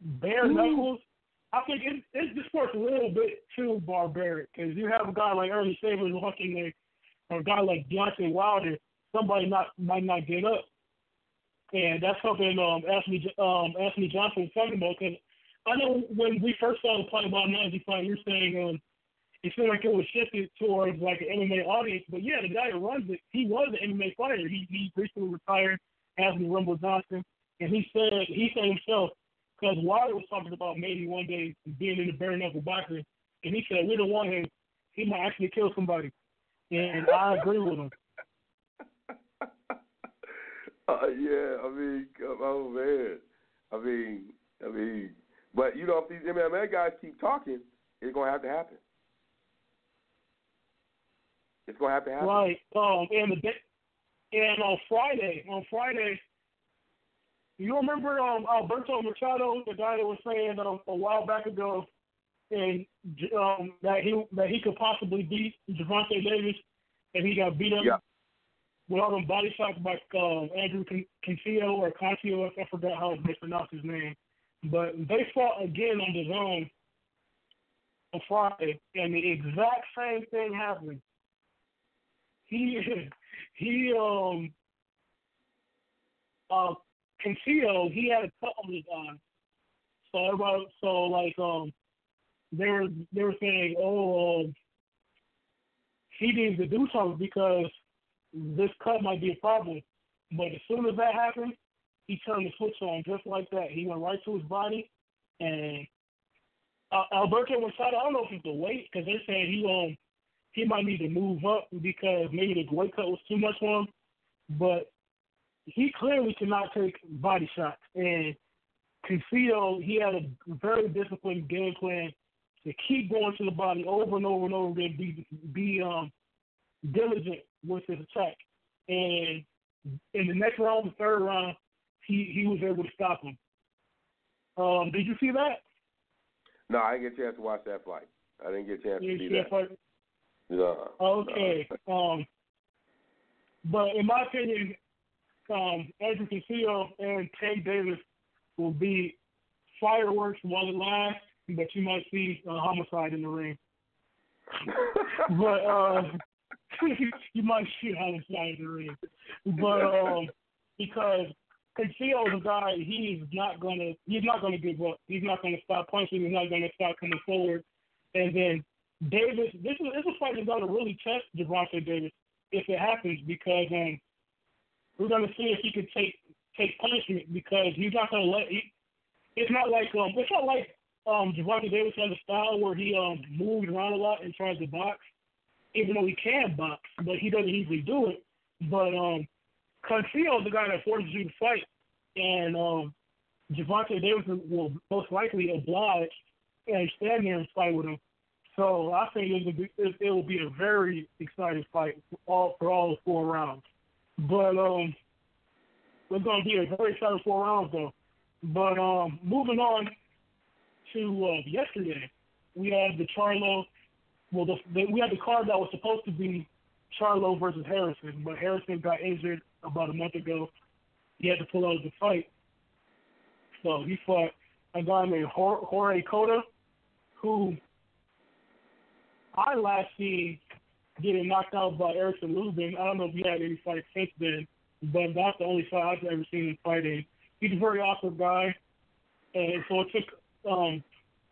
[0.00, 0.98] bare knuckles.
[1.52, 5.12] I think it, it's the sport's a little bit too barbaric because you have a
[5.12, 6.72] guy like Earnie Shavers walking there,
[7.30, 8.76] or a guy like Deontay Wilder.
[9.14, 10.64] Somebody not might not get up,
[11.74, 14.96] and that's something um Anthony um Anthony Johnson was talking about.
[14.98, 15.16] Because
[15.66, 18.80] I know when we first started playing about Nazi fight, you're saying um
[19.42, 22.70] it seemed like it was shifted towards like an MMA audience, but yeah, the guy
[22.70, 24.48] who runs it, he was an MMA fighter.
[24.48, 25.78] He he recently retired,
[26.16, 27.22] Anthony Rumble Johnson,
[27.60, 29.10] and he said he said himself
[29.62, 33.04] because Wilder was talking about maybe one day being in the bare knuckle boxing,
[33.44, 34.44] and he said we don't want him.
[34.92, 36.10] He might actually kill somebody,
[36.72, 37.90] and I agree with him.
[39.70, 42.06] uh, yeah, I mean,
[42.40, 43.18] oh man,
[43.72, 44.22] I mean,
[44.64, 45.10] I mean,
[45.54, 47.60] but you know, if these MMA guys keep talking,
[48.00, 48.78] it's gonna have to happen.
[51.68, 52.26] It's gonna have to happen.
[52.26, 52.58] Right.
[52.74, 53.54] Um, and the day,
[54.32, 56.20] and on Friday, on Friday,
[57.62, 61.86] you remember um Alberto Machado, the guy that was saying um, a while back ago,
[62.50, 62.84] and
[63.36, 66.56] um that he that he could possibly beat Gervonta Davis,
[67.14, 67.98] and he got beat up Yeah.
[68.88, 73.16] with all them body shots by um, Andrew Con- Cancio or Cancio, I forgot how
[73.24, 74.16] they pronounce his name,
[74.64, 76.70] but they fought again on the zone
[78.12, 81.00] on Friday, and the exact same thing happened.
[82.46, 82.80] He
[83.54, 84.52] he um
[86.50, 86.74] uh
[87.24, 89.16] Cancio, he had a cut on his eye.
[90.12, 91.72] So everybody so like um
[92.52, 94.54] they were they were saying, Oh, um,
[96.18, 97.66] he needs to do something because
[98.34, 99.80] this cut might be a problem.
[100.36, 101.54] But as soon as that happened,
[102.06, 103.70] he turned the switch on just like that.
[103.70, 104.90] He went right to his body
[105.40, 105.86] and
[106.92, 109.96] uh, Alberto Machado, I don't know if it's the weight because they're saying he um
[110.52, 113.80] he might need to move up because maybe the weight cut was too much for
[113.80, 113.88] him.
[114.50, 114.92] But
[115.66, 117.80] he clearly cannot take body shots.
[117.94, 118.34] And
[119.08, 122.12] Cancio, he had a very disciplined game plan
[122.64, 126.12] to keep going to the body over and over and over again, be be um
[126.92, 128.36] diligent with his attack.
[128.88, 129.44] And
[130.14, 131.56] in the next round, the third round,
[132.06, 133.36] he he was able to stop him.
[134.56, 135.62] Um, did you see that?
[136.68, 138.08] No, I didn't get a chance to watch that fight.
[138.44, 139.50] I didn't get a chance to see see that.
[139.50, 139.78] fight?
[140.50, 140.90] No.
[141.00, 141.68] Okay.
[141.88, 142.26] Um,
[143.64, 144.74] but in my opinion,
[145.52, 147.98] um, Andrew Castillo and Tank Davis
[148.56, 149.16] will be
[149.80, 153.58] fireworks while it lasts, but you might see a homicide in the ring.
[155.38, 156.02] But uh,
[157.32, 158.96] you might see a homicide in the ring.
[159.46, 160.28] But um,
[160.78, 161.26] because
[161.76, 164.98] Castillo is a guy, he's not gonna he's not gonna give up.
[165.06, 166.22] He's not gonna stop punching.
[166.22, 167.62] He's not gonna stop coming forward.
[168.14, 168.64] And then
[169.08, 172.12] Davis, this is this is a fight that's gonna really test Gervonta Davis
[172.50, 173.98] if it happens because um
[175.02, 176.14] we're gonna see if he can take
[176.56, 178.46] take punishment because he's not gonna let.
[178.48, 178.62] He,
[179.34, 180.68] it's not like um it's not like
[181.08, 184.58] um Gervonta Davis has a style where he um moves around a lot and tries
[184.58, 184.98] to box,
[185.74, 188.22] even though he can box, but he doesn't usually do it.
[188.70, 189.26] But um
[189.90, 191.64] Cancio is the guy that forces you to fight,
[192.14, 192.94] and um
[193.52, 196.14] Gervonta Davis will most likely oblige
[196.68, 197.98] and stand there and fight with him.
[198.54, 202.56] So I think it will be it will be a very exciting fight for all
[202.60, 203.64] for all four rounds.
[204.18, 204.94] But um,
[206.10, 207.92] it's going to be a very exciting four rounds though.
[208.42, 209.88] But um, moving on
[210.92, 212.10] to uh, yesterday,
[212.54, 213.64] we had the Charlo.
[214.32, 216.46] Well, the, the, we had the card that was supposed to be
[217.00, 220.48] Charlo versus Harrison, but Harrison got injured about a month ago.
[221.18, 222.28] He had to pull out of the fight.
[223.62, 224.30] So he fought
[224.74, 226.40] a guy named Jor- Jorge Cota,
[227.14, 227.56] who
[229.34, 230.38] I last seen
[231.02, 232.76] getting knocked out by Erickson Lubin.
[232.78, 234.46] I don't know if he had any fights since then,
[234.82, 237.04] but that's the only fight I've ever seen him fighting.
[237.40, 238.54] He's a very awesome guy,
[239.34, 240.82] and so it took um,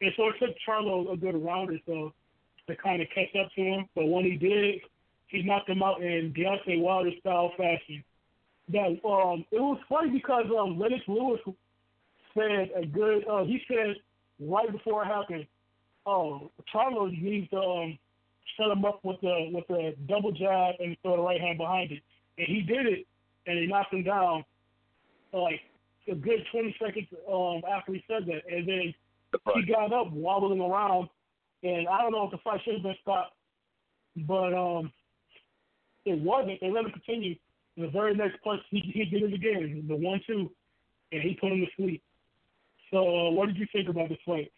[0.00, 2.12] and so it took Charlo a good round or so
[2.68, 3.86] to kind of catch up to him.
[3.94, 4.80] But when he did,
[5.28, 8.02] he knocked him out in Deontay Wilder style fashion.
[8.68, 11.40] That um, it was funny because um, Lennox Lewis
[12.34, 13.26] said a good.
[13.28, 13.96] Uh, he said
[14.40, 15.46] right before it happened,
[16.06, 17.98] "Oh, Charlo needs to um,
[18.57, 21.92] set him up with the with the double jab and throw the right hand behind
[21.92, 22.03] it."
[22.38, 23.07] And he did it,
[23.46, 24.44] and he knocked him down
[25.32, 25.61] like
[26.11, 28.94] a good 20 seconds um, after he said that, and then
[29.55, 31.09] he got up wobbling around,
[31.62, 33.34] and I don't know if the fight should have been stopped,
[34.16, 34.92] but um,
[36.05, 36.61] it wasn't.
[36.61, 37.36] They let him continue.
[37.76, 40.51] In the very next punch, he he did it again, the one two,
[41.12, 42.03] and he put him to sleep.
[42.90, 44.51] So, uh, what did you think about this fight?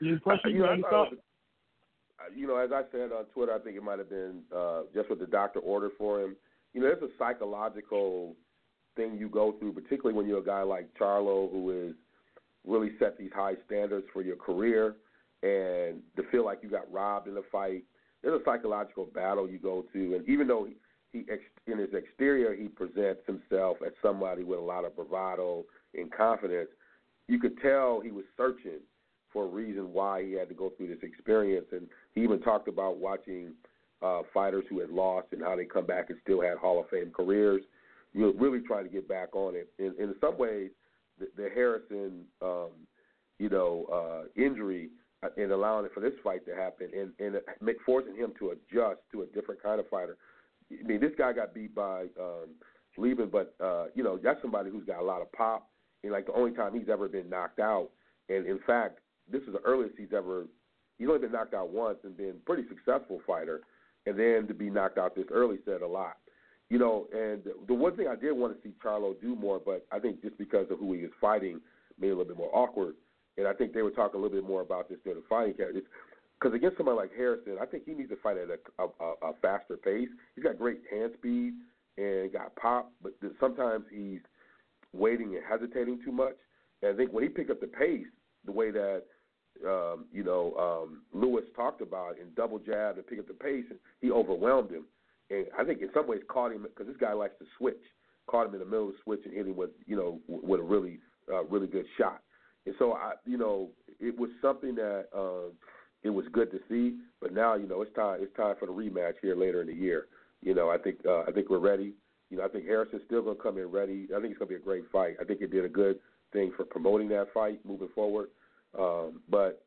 [0.00, 0.60] You impressed you?
[0.60, 1.06] know, uh,
[2.34, 5.10] you know, as I said on Twitter, I think it might have been uh, just
[5.10, 6.36] what the doctor ordered for him.
[6.72, 8.36] You know, it's a psychological
[8.96, 11.94] thing you go through, particularly when you're a guy like Charlo, who is
[12.66, 14.96] really set these high standards for your career,
[15.42, 17.84] and to feel like you got robbed in a fight.
[18.22, 20.76] There's a psychological battle you go to, and even though he,
[21.12, 21.24] he
[21.72, 25.64] in his exterior he presents himself as somebody with a lot of bravado
[25.94, 26.68] and confidence,
[27.28, 28.80] you could tell he was searching
[29.32, 31.66] for a reason why he had to go through this experience.
[31.72, 33.52] And he even talked about watching
[34.02, 36.88] uh, fighters who had lost and how they come back and still had Hall of
[36.88, 37.62] Fame careers.
[38.12, 39.70] You really trying to get back on it.
[39.78, 40.70] And, in some ways,
[41.18, 42.70] the, the Harrison, um,
[43.38, 44.90] you know, uh, injury
[45.22, 47.40] uh, and allowing it for this fight to happen and, and
[47.86, 50.16] forcing him to adjust to a different kind of fighter.
[50.72, 52.50] I mean, this guy got beat by um,
[52.96, 55.68] Lubin, but uh, you know that's somebody who's got a lot of pop.
[56.02, 57.90] And like the only time he's ever been knocked out,
[58.28, 59.00] and in fact,
[59.30, 60.46] this is the earliest he's ever.
[60.98, 63.60] He's only been knocked out once and been pretty successful fighter,
[64.06, 66.16] and then to be knocked out this early said a lot.
[66.68, 69.86] You know, and the one thing I did want to see Charlo do more, but
[69.90, 71.60] I think just because of who he is fighting,
[71.98, 72.94] made it a little bit more awkward.
[73.38, 75.54] And I think they were talking a little bit more about this during the fighting
[75.54, 75.70] camp.
[76.38, 79.32] Because against somebody like Harrison, I think he needs to fight at a, a, a
[79.42, 80.08] faster pace.
[80.34, 81.54] He's got great hand speed
[81.98, 84.20] and got pop, but sometimes he's
[84.92, 86.36] waiting and hesitating too much.
[86.82, 88.06] And I think when he picked up the pace,
[88.44, 89.02] the way that
[89.66, 93.64] um, you know um, Lewis talked about and double jab and pick up the pace,
[93.70, 94.84] and he overwhelmed him.
[95.30, 97.80] And I think in some ways caught him because this guy likes to switch.
[98.26, 100.60] Caught him in the middle of the switch and hit him with you know with
[100.60, 100.98] a really
[101.32, 102.20] uh, really good shot.
[102.66, 105.52] And so I you know it was something that um,
[106.02, 106.98] it was good to see.
[107.20, 109.74] But now you know it's time it's time for the rematch here later in the
[109.74, 110.06] year.
[110.42, 111.92] You know I think uh, I think we're ready.
[112.30, 114.08] You know I think Harrison's still going to come in ready.
[114.16, 115.16] I think it's going to be a great fight.
[115.20, 115.98] I think it did a good
[116.32, 118.28] thing for promoting that fight moving forward.
[118.78, 119.62] Um, but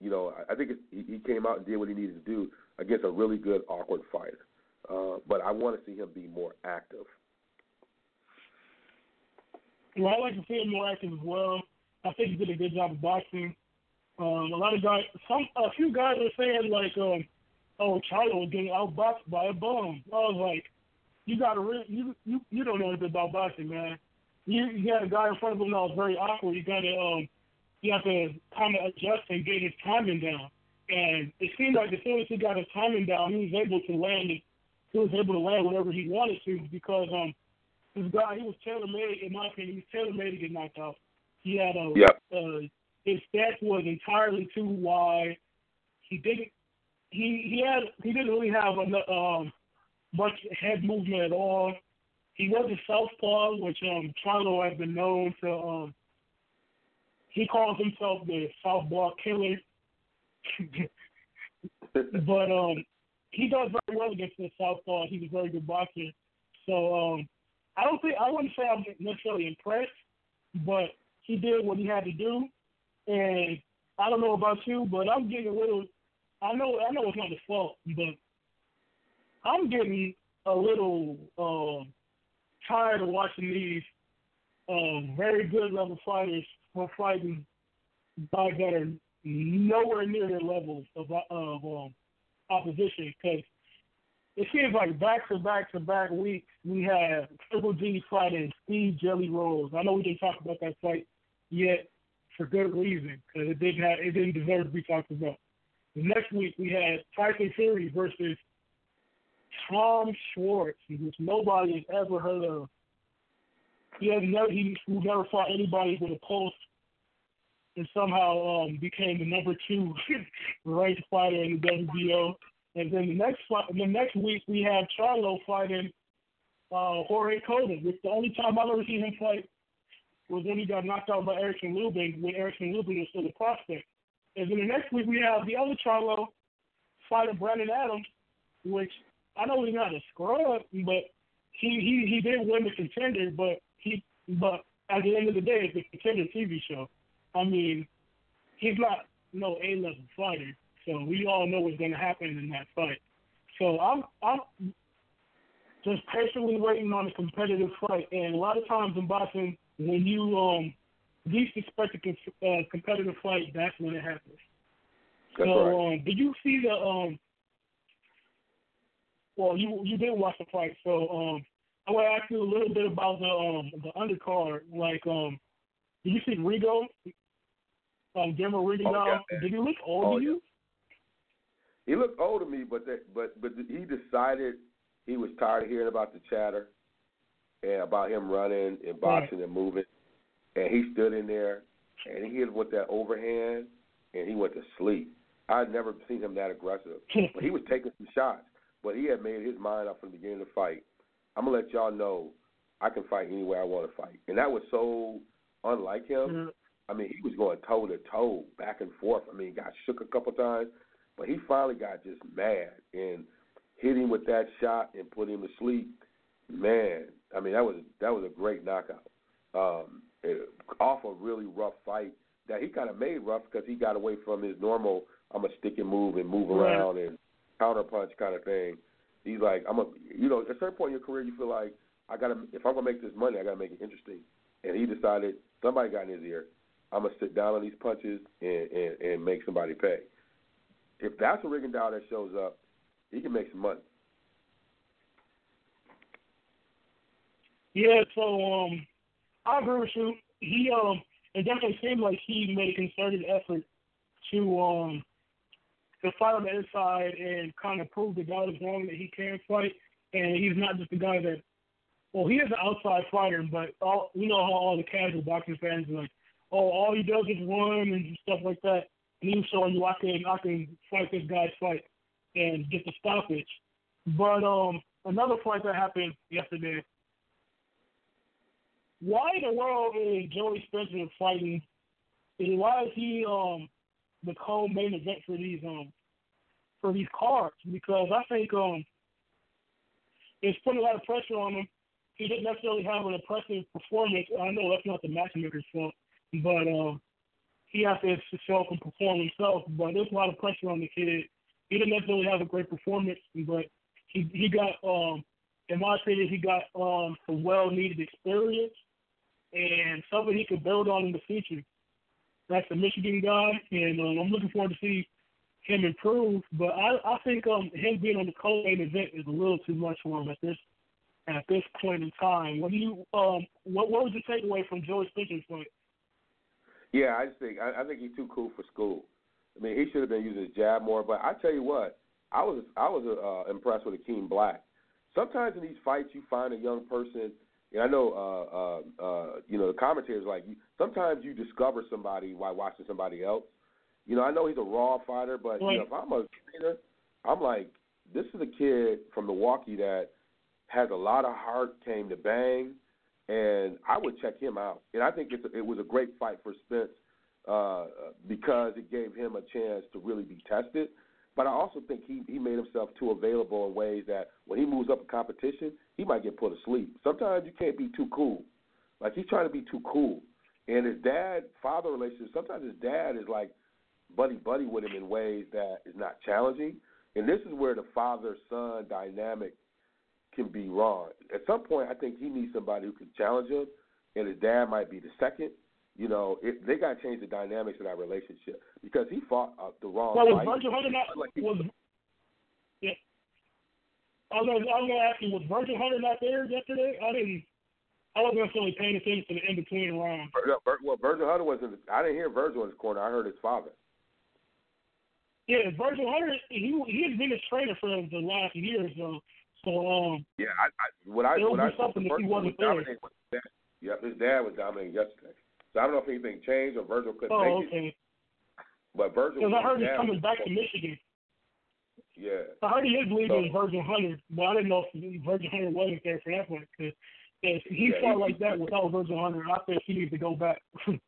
[0.00, 2.50] you know I, I think he came out and did what he needed to do
[2.78, 4.38] against a really good awkward fighter.
[4.88, 7.04] Uh, but I want to see him be more active.
[9.96, 11.60] Well, I like to see him more active as well.
[12.04, 13.54] I think he did a good job of boxing.
[14.18, 17.24] Um, a lot of guys, some a few guys are saying like, um,
[17.78, 20.64] "Oh, Charlo was getting outboxed by a bum." I was like,
[21.26, 23.98] "You got to re- you you you don't know anything about boxing, man.
[24.46, 26.54] You you got a guy in front of him that was very awkward.
[26.54, 27.28] You got to um,
[27.80, 30.50] you have to kind of adjust and get his timing down.
[30.88, 33.80] And it seemed like as soon as he got his timing down, he was able
[33.80, 34.30] to land.
[34.90, 37.34] He was able to land whatever he wanted to because um,
[37.94, 39.18] this guy he was tailor made.
[39.22, 40.96] In my opinion, he was tailor made to get knocked out.
[41.42, 42.22] He had a yep.
[42.32, 42.66] uh,
[43.04, 45.36] his stats was entirely too wide.
[46.02, 46.48] He didn't.
[47.10, 49.52] He he had he didn't really have a um,
[50.14, 51.74] much head movement at all.
[52.34, 55.52] He was a southpaw, which um Charlo has been known to.
[55.52, 55.94] Um,
[57.30, 59.56] he calls himself the southpaw killer.
[61.94, 62.84] but um,
[63.30, 65.06] he does very well against the southpaw.
[65.08, 66.10] He's a very good boxer.
[66.66, 67.28] So um,
[67.76, 69.90] I don't think I wouldn't say I'm necessarily impressed,
[70.66, 70.90] but
[71.22, 72.46] he did what he had to do.
[73.06, 73.58] And
[73.98, 75.84] I don't know about you, but I'm getting a little.
[76.42, 78.14] I know I know it's not his fault, but
[79.44, 80.14] I'm getting
[80.46, 81.92] a little um,
[82.66, 83.82] tired of watching these
[84.68, 86.44] um, very good level fighters
[86.78, 87.44] for fighting
[88.32, 88.88] guys that are
[89.24, 91.94] nowhere near their levels of of um,
[92.50, 93.12] opposition.
[93.20, 93.42] Because
[94.36, 98.96] it seems like back to back to back weeks we have Triple G fighting Steve
[99.00, 99.72] Jelly Rolls.
[99.76, 101.06] I know we didn't talk about that fight
[101.50, 101.88] yet,
[102.36, 105.36] for good reason because it didn't have it didn't deserve to be talked about.
[105.96, 108.38] The next week we had Tyson Fury versus
[109.68, 112.68] Tom Schwarz, which nobody has ever heard of.
[113.98, 116.54] He has never he never fought anybody with a pulse,
[117.78, 119.94] and somehow um, became the number two
[120.64, 122.34] ranked fighter in the WBO.
[122.74, 125.90] And then the next the next week we have Charlo fighting
[126.70, 129.48] uh, Jorge Cota, which the only time I've ever seen him fight
[130.28, 133.32] was when he got knocked out by Erickson Lubin when Erickson Lubin was still a
[133.32, 133.84] prospect.
[134.36, 136.26] And then the next week we have the other Charlo
[137.08, 138.06] fighting Brandon Adams,
[138.64, 138.92] which
[139.36, 141.04] I know he's not a scrub, but
[141.52, 145.40] he he he did win the contender, but he but at the end of the
[145.40, 146.88] day, it's a contender TV show.
[147.38, 147.86] I mean,
[148.58, 152.50] he's not no A level fighter, so we all know what's going to happen in
[152.50, 152.98] that fight.
[153.58, 154.72] So I'm I'm
[155.84, 158.08] just patiently waiting on a competitive fight.
[158.12, 160.74] And a lot of times in boxing, when you um
[161.32, 164.38] least expect a uh, competitive fight, that's when it happens.
[165.36, 165.94] That's so, right.
[165.94, 167.18] um, did you see the um?
[169.36, 171.44] Well, you you did watch the fight, so um,
[171.86, 174.60] I want to ask you a little bit about the um the undercard.
[174.74, 175.38] Like um,
[176.04, 176.86] did you see Rigo?
[178.16, 178.86] Um, Guillermo Rigo.
[178.86, 179.40] Oh, now, yeah, man.
[179.42, 180.42] did he look old Oh, to you?
[181.86, 184.56] He looked old to me, but that, but but he decided
[185.06, 186.68] he was tired of hearing about the chatter
[187.62, 189.84] and about him running and boxing and moving,
[190.54, 191.62] and he stood in there
[192.06, 193.66] and he hit with that overhand
[194.14, 195.12] and he went to sleep.
[195.48, 197.00] I'd never seen him that aggressive,
[197.34, 198.42] but he was taking some shots.
[198.84, 200.82] But he had made his mind up from the beginning of the fight.
[201.36, 202.28] I'm gonna let y'all know
[202.80, 205.20] I can fight any way I want to fight, and that was so
[205.64, 206.28] unlike him.
[206.28, 206.52] Mhm.
[206.88, 209.24] I mean, he was going toe to toe, back and forth.
[209.32, 210.68] I mean, got shook a couple times,
[211.16, 213.24] but he finally got just mad and
[213.76, 215.90] hit him with that shot and put him to sleep.
[216.50, 217.04] Man,
[217.36, 219.06] I mean, that was that was a great knockout.
[219.54, 220.48] Um, it,
[220.80, 222.12] off a really rough fight
[222.48, 225.48] that he kind of made rough because he got away from his normal I'm a
[225.58, 227.18] stick and move and move around and
[227.58, 228.76] counter punch kind of thing.
[229.24, 229.86] He's like I'm a
[230.16, 231.74] you know at a certain point in your career you feel like
[232.08, 234.18] I gotta if I'm gonna make this money I gotta make it interesting.
[234.64, 236.46] And he decided somebody got in his ear.
[236.92, 239.98] I'm gonna sit down on these punches and and, and make somebody pay.
[241.00, 242.58] If that's a Rigondeaux that shows up,
[243.10, 243.80] he can make some money.
[247.74, 248.86] Yeah, so um,
[249.46, 250.14] I agree with you.
[250.40, 251.02] He um,
[251.34, 253.62] it definitely seemed like he made a concerted effort
[254.32, 255.02] to um,
[256.02, 259.10] to fight on the inside and kind of prove the guy was wrong that he
[259.14, 259.72] can fight,
[260.12, 261.42] and he's not just a guy that.
[262.14, 265.58] Well, he is an outside fighter, but all you know how all the casual boxing
[265.60, 266.10] fans are like,
[266.52, 268.84] oh, all he does is run and stuff like that.
[269.22, 271.84] And he's showing you I can I can fight this guy's fight
[272.34, 273.48] and get the stoppage.
[274.06, 276.82] But um, another fight that happened yesterday
[279.00, 281.62] why in the world is Joey Spencer fighting?
[282.38, 283.68] And why is he um
[284.24, 285.92] the co-main event for these um
[286.80, 287.54] for these cards?
[287.70, 288.84] Because I think um
[290.42, 291.68] it's putting a lot of pressure on him.
[292.14, 294.26] He didn't necessarily have an impressive performance.
[294.40, 295.94] I know that's not the matchmaker's fault,
[296.32, 297.00] but um
[297.70, 298.16] he has to
[298.46, 299.62] show up and perform himself.
[299.68, 301.24] But there's a lot of pressure on the kid.
[301.68, 303.66] He didn't necessarily have a great performance, but
[304.08, 305.24] he he got um
[305.68, 308.72] in my opinion he got um some well needed experience
[309.52, 311.62] and something he could build on in the future.
[312.48, 315.06] That's the Michigan guy, and um, I'm looking forward to see
[315.62, 316.42] him improve.
[316.52, 319.74] But I, I think um, him being on the co-main event is a little too
[319.74, 320.56] much for him at this
[321.28, 322.60] at this point in time.
[322.60, 325.66] What do you um what what was your takeaway from Joey Spencer's fight?
[326.92, 329.04] Yeah, I just think I, I think he's too cool for school.
[329.58, 331.02] I mean, he should have been using his jab more.
[331.02, 331.98] But I tell you what,
[332.32, 334.62] I was I was uh, impressed with Akeem Black.
[335.14, 337.32] Sometimes in these fights, you find a young person.
[337.72, 341.82] And I know, uh, uh, uh, you know, the commentators like you, sometimes you discover
[341.90, 343.44] somebody while watching somebody else.
[344.06, 346.76] You know, I know he's a raw fighter, but you know, if I'm a trainer,
[347.26, 347.70] I'm like,
[348.14, 350.08] this is a kid from Milwaukee that
[350.68, 352.72] has a lot of heart, came to bang,
[353.28, 354.82] and I would check him out.
[354.94, 356.90] And I think a, it was a great fight for Spence
[357.46, 357.86] uh,
[358.26, 360.88] because it gave him a chance to really be tested.
[361.36, 364.66] But I also think he he made himself too available in ways that when he
[364.66, 366.96] moves up in competition, he might get put asleep.
[367.04, 368.42] Sometimes you can't be too cool.
[369.00, 370.20] Like he's trying to be too cool.
[370.66, 373.50] And his dad father relationship, sometimes his dad is like
[374.16, 376.76] buddy buddy with him in ways that is not challenging.
[377.14, 379.54] And this is where the father son dynamic
[380.34, 381.08] can be wrong.
[381.34, 383.66] At some point I think he needs somebody who can challenge him
[384.16, 385.50] and his dad might be the second.
[385.96, 389.52] You know, it, they got to change the dynamics of that relationship because he fought
[389.58, 390.46] uh, the wrong Well, was.
[390.46, 391.58] Virgil Hunter not Like he- was
[392.80, 392.94] yeah.
[394.30, 396.98] I was gonna, I was gonna ask you, was Virgil Hunter not there yesterday?
[397.02, 397.42] I didn't.
[398.14, 400.30] I wasn't necessarily paying attention to the in between rounds.
[400.84, 401.72] Well, Virgil Hunter was in.
[401.72, 403.00] The, I didn't hear Virgil in his corner.
[403.02, 403.70] I heard his father.
[405.46, 409.18] Yeah, Virgil Hunter, he he has been a trainer for the last year so.
[409.68, 412.96] So um, Yeah, I, I what I what I something if he wasn't was dominating
[413.02, 413.50] with his dad.
[413.82, 415.36] Yep, his dad was dominating yesterday.
[415.72, 417.94] So I don't know if anything changed or Virgil couldn't oh make it.
[418.96, 419.42] But Virgil.
[419.44, 420.98] Because I heard he's coming back to Michigan.
[422.16, 422.48] Yeah.
[422.62, 425.70] I heard he is leaving So- Virgil Hunter, but I didn't know if Virgil Hunter
[425.70, 426.64] wasn't there for that one.
[426.72, 426.94] Because
[427.42, 430.18] if he Yeah, fought he- like that without Virgil Hunter, I think he needs to
[430.18, 430.62] go back.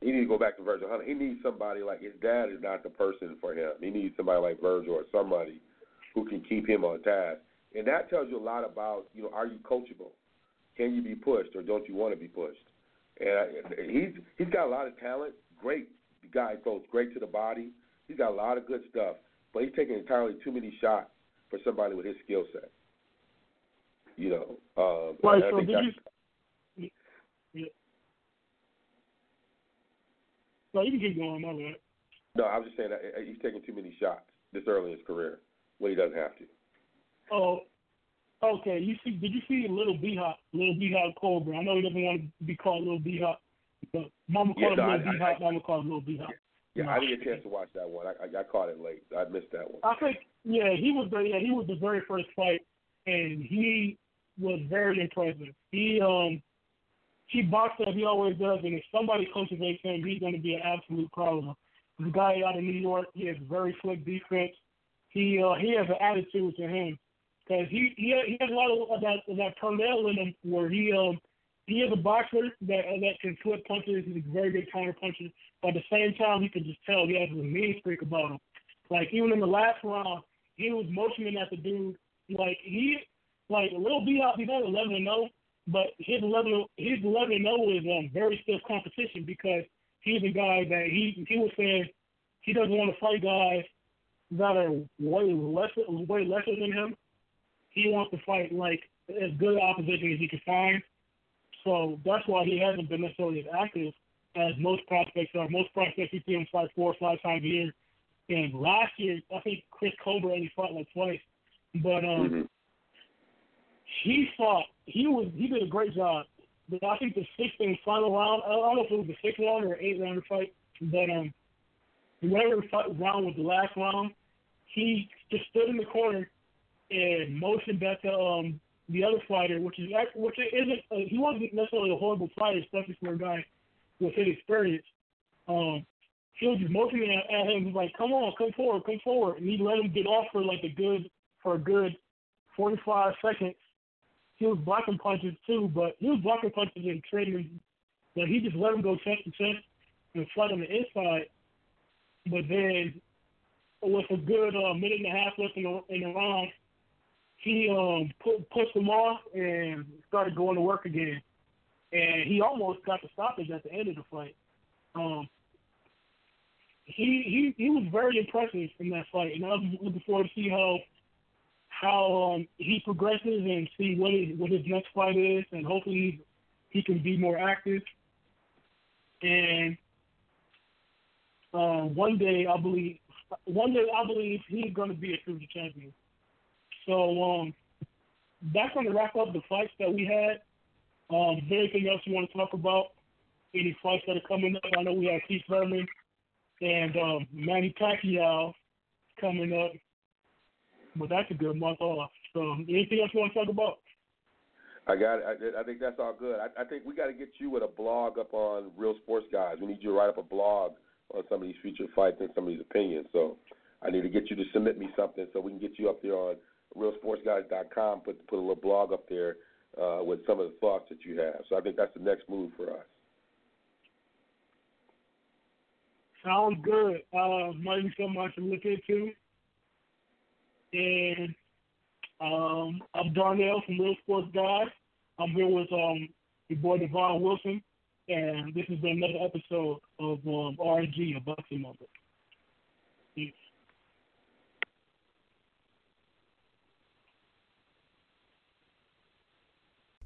[0.00, 1.04] He needs to go back to Virgil Hunter.
[1.04, 3.72] He needs somebody like his dad is not the person for him.
[3.80, 5.60] He needs somebody like Virgil or somebody
[6.14, 7.40] who can keep him on task.
[7.74, 10.12] And that tells you a lot about, you know, are you coachable?
[10.76, 12.58] Can you be pushed or don't you want to be pushed?
[13.20, 15.34] and he's he's got a lot of talent.
[15.60, 15.88] Great
[16.32, 17.70] guy, throws great to the body.
[18.08, 19.16] He's got a lot of good stuff,
[19.52, 21.10] but he's taking entirely too many shots
[21.48, 22.70] for somebody with his skill set.
[24.16, 25.16] You know, um?
[25.28, 26.90] I So did you?
[27.54, 27.66] Yeah.
[30.72, 31.40] No, you can keep going.
[31.40, 31.76] My bad.
[32.34, 34.98] no, I was just saying that uh, he's taking too many shots this early in
[34.98, 35.38] his career
[35.78, 36.44] when he doesn't have to.
[37.32, 37.60] Oh,
[38.42, 38.78] okay.
[38.78, 39.12] You see?
[39.12, 40.38] Did you see Little B Hop?
[40.52, 41.54] Little B Hop Colbert.
[41.54, 43.40] I know he doesn't want to be called Little B Hop,
[43.92, 45.40] but Mama Yeah, called no, him Little B Hop.
[45.40, 46.30] Mama called him Little B Hop.
[46.74, 48.06] Yeah, I didn't get a chance to watch that one.
[48.06, 49.04] I, I, I caught it late.
[49.16, 49.80] I missed that one.
[49.84, 52.60] I think yeah, he was the yeah he was the very first fight,
[53.06, 53.96] and he
[54.40, 55.54] was very impressive.
[55.70, 56.42] He um
[57.28, 60.54] he boxed as he always does, and if somebody cultivates him, he's going to be
[60.54, 61.54] an absolute problem.
[61.98, 64.52] The guy out of New York, he has very slick defense.
[65.10, 66.98] He uh he has an attitude to him
[67.46, 70.92] because he he he has a lot of that that Pernell in him where he
[70.92, 71.18] um
[71.66, 74.04] he is a boxer that that can flip punches.
[74.06, 75.28] He's a very good counter puncher.
[75.62, 78.32] But at the same time, you can just tell he has a mean streak about
[78.32, 78.38] him.
[78.90, 80.22] Like even in the last round,
[80.56, 81.96] he was motioning at the dude.
[82.28, 82.98] Like he,
[83.48, 85.28] like Lil B Hop, he's only eleven and zero,
[85.66, 89.64] but his eleven his eleven and zero is um very stiff competition because
[90.00, 91.88] he's a guy that he he was saying
[92.42, 93.64] he doesn't want to fight guys
[94.32, 96.96] that are way lesser way lesser than him.
[97.74, 100.82] He wants to fight like as good opposition as he can find.
[101.64, 103.92] So that's why he hasn't been necessarily as active
[104.36, 105.48] as most prospects are.
[105.48, 107.74] Most prospects you see him fight four or five times a year.
[108.28, 111.20] And last year, I think Chris Colbert only fought like twice.
[111.82, 112.42] But um, hmm
[114.02, 114.64] he fought.
[114.86, 115.28] He was.
[115.34, 116.26] He did a great job.
[116.68, 118.42] But I think the sixth and final round.
[118.44, 120.52] I don't know if it was the sixth round or eighth round fight.
[120.80, 121.32] But um,
[122.20, 124.12] whatever fight round was the last round,
[124.74, 126.28] he just stood in the corner
[126.90, 130.80] and motioned back to um the other fighter, which is which isn't.
[130.90, 133.44] Uh, he wasn't necessarily a horrible fighter, especially for a guy
[134.00, 134.84] with his experience.
[135.48, 135.86] Um,
[136.38, 139.48] he was just motioning at, at him, like, "Come on, come forward, come forward," and
[139.48, 141.08] he let him get off for like a good
[141.42, 141.96] for a good
[142.56, 143.54] forty five seconds.
[144.36, 147.60] He was blocking punches too, but he was blocking punches and trading.
[148.14, 149.64] But he just let him go chest to chest
[150.14, 151.26] and fight on the inside.
[152.26, 153.00] But then,
[153.82, 156.48] with a good uh, minute and a half left in the, in the round,
[157.44, 161.20] he um put, pushed him off and started going to work again.
[161.92, 164.34] And he almost got the stoppage at the end of the fight.
[164.94, 165.28] Um,
[166.86, 170.48] he he he was very impressive in that fight, and I'm looking forward to see
[170.48, 170.78] how
[171.68, 176.20] how um, he progresses and see what his, what his next fight is, and hopefully
[176.70, 177.82] he can be more active.
[179.22, 179.76] And
[181.52, 182.98] uh, one day, I believe,
[183.44, 185.92] one day I believe he's going to be a future champion.
[186.86, 187.54] So um,
[188.52, 190.40] that's going to wrap up the fights that we had.
[191.14, 192.86] Um, is there anything else you want to talk about?
[193.54, 194.62] Any fights that are coming up?
[194.76, 195.86] I know we have Keith Thurman
[196.60, 198.52] and um, Manny Pacquiao
[199.20, 199.72] coming up,
[200.96, 202.10] but that's a good month off.
[202.32, 203.78] So anything else you want to talk about?
[204.86, 205.54] I got it.
[205.56, 206.38] I, I think that's all good.
[206.40, 209.26] I, I think we got to get you with a blog up on Real Sports
[209.32, 209.56] Guys.
[209.60, 210.72] We need you to write up a blog
[211.14, 213.06] on some of these future fights and some of these opinions.
[213.12, 213.36] So
[213.82, 216.02] I need to get you to submit me something so we can get you up
[216.02, 216.36] there on
[216.76, 218.00] realsportsguys.com.
[218.00, 219.36] Put put a little blog up there
[219.80, 221.40] uh, with some of the thoughts that you have.
[221.48, 222.84] So I think that's the next move for us.
[226.24, 227.02] Sounds good.
[227.12, 229.10] Uh, might be something I should look into.
[230.72, 231.34] And
[232.20, 234.68] um, I'm Darnell from Real Sports Guys.
[235.18, 236.08] I'm here with um,
[236.48, 237.62] your boy Devon Wilson,
[238.08, 241.88] and this has been another episode of um, RSG, a boxing moment.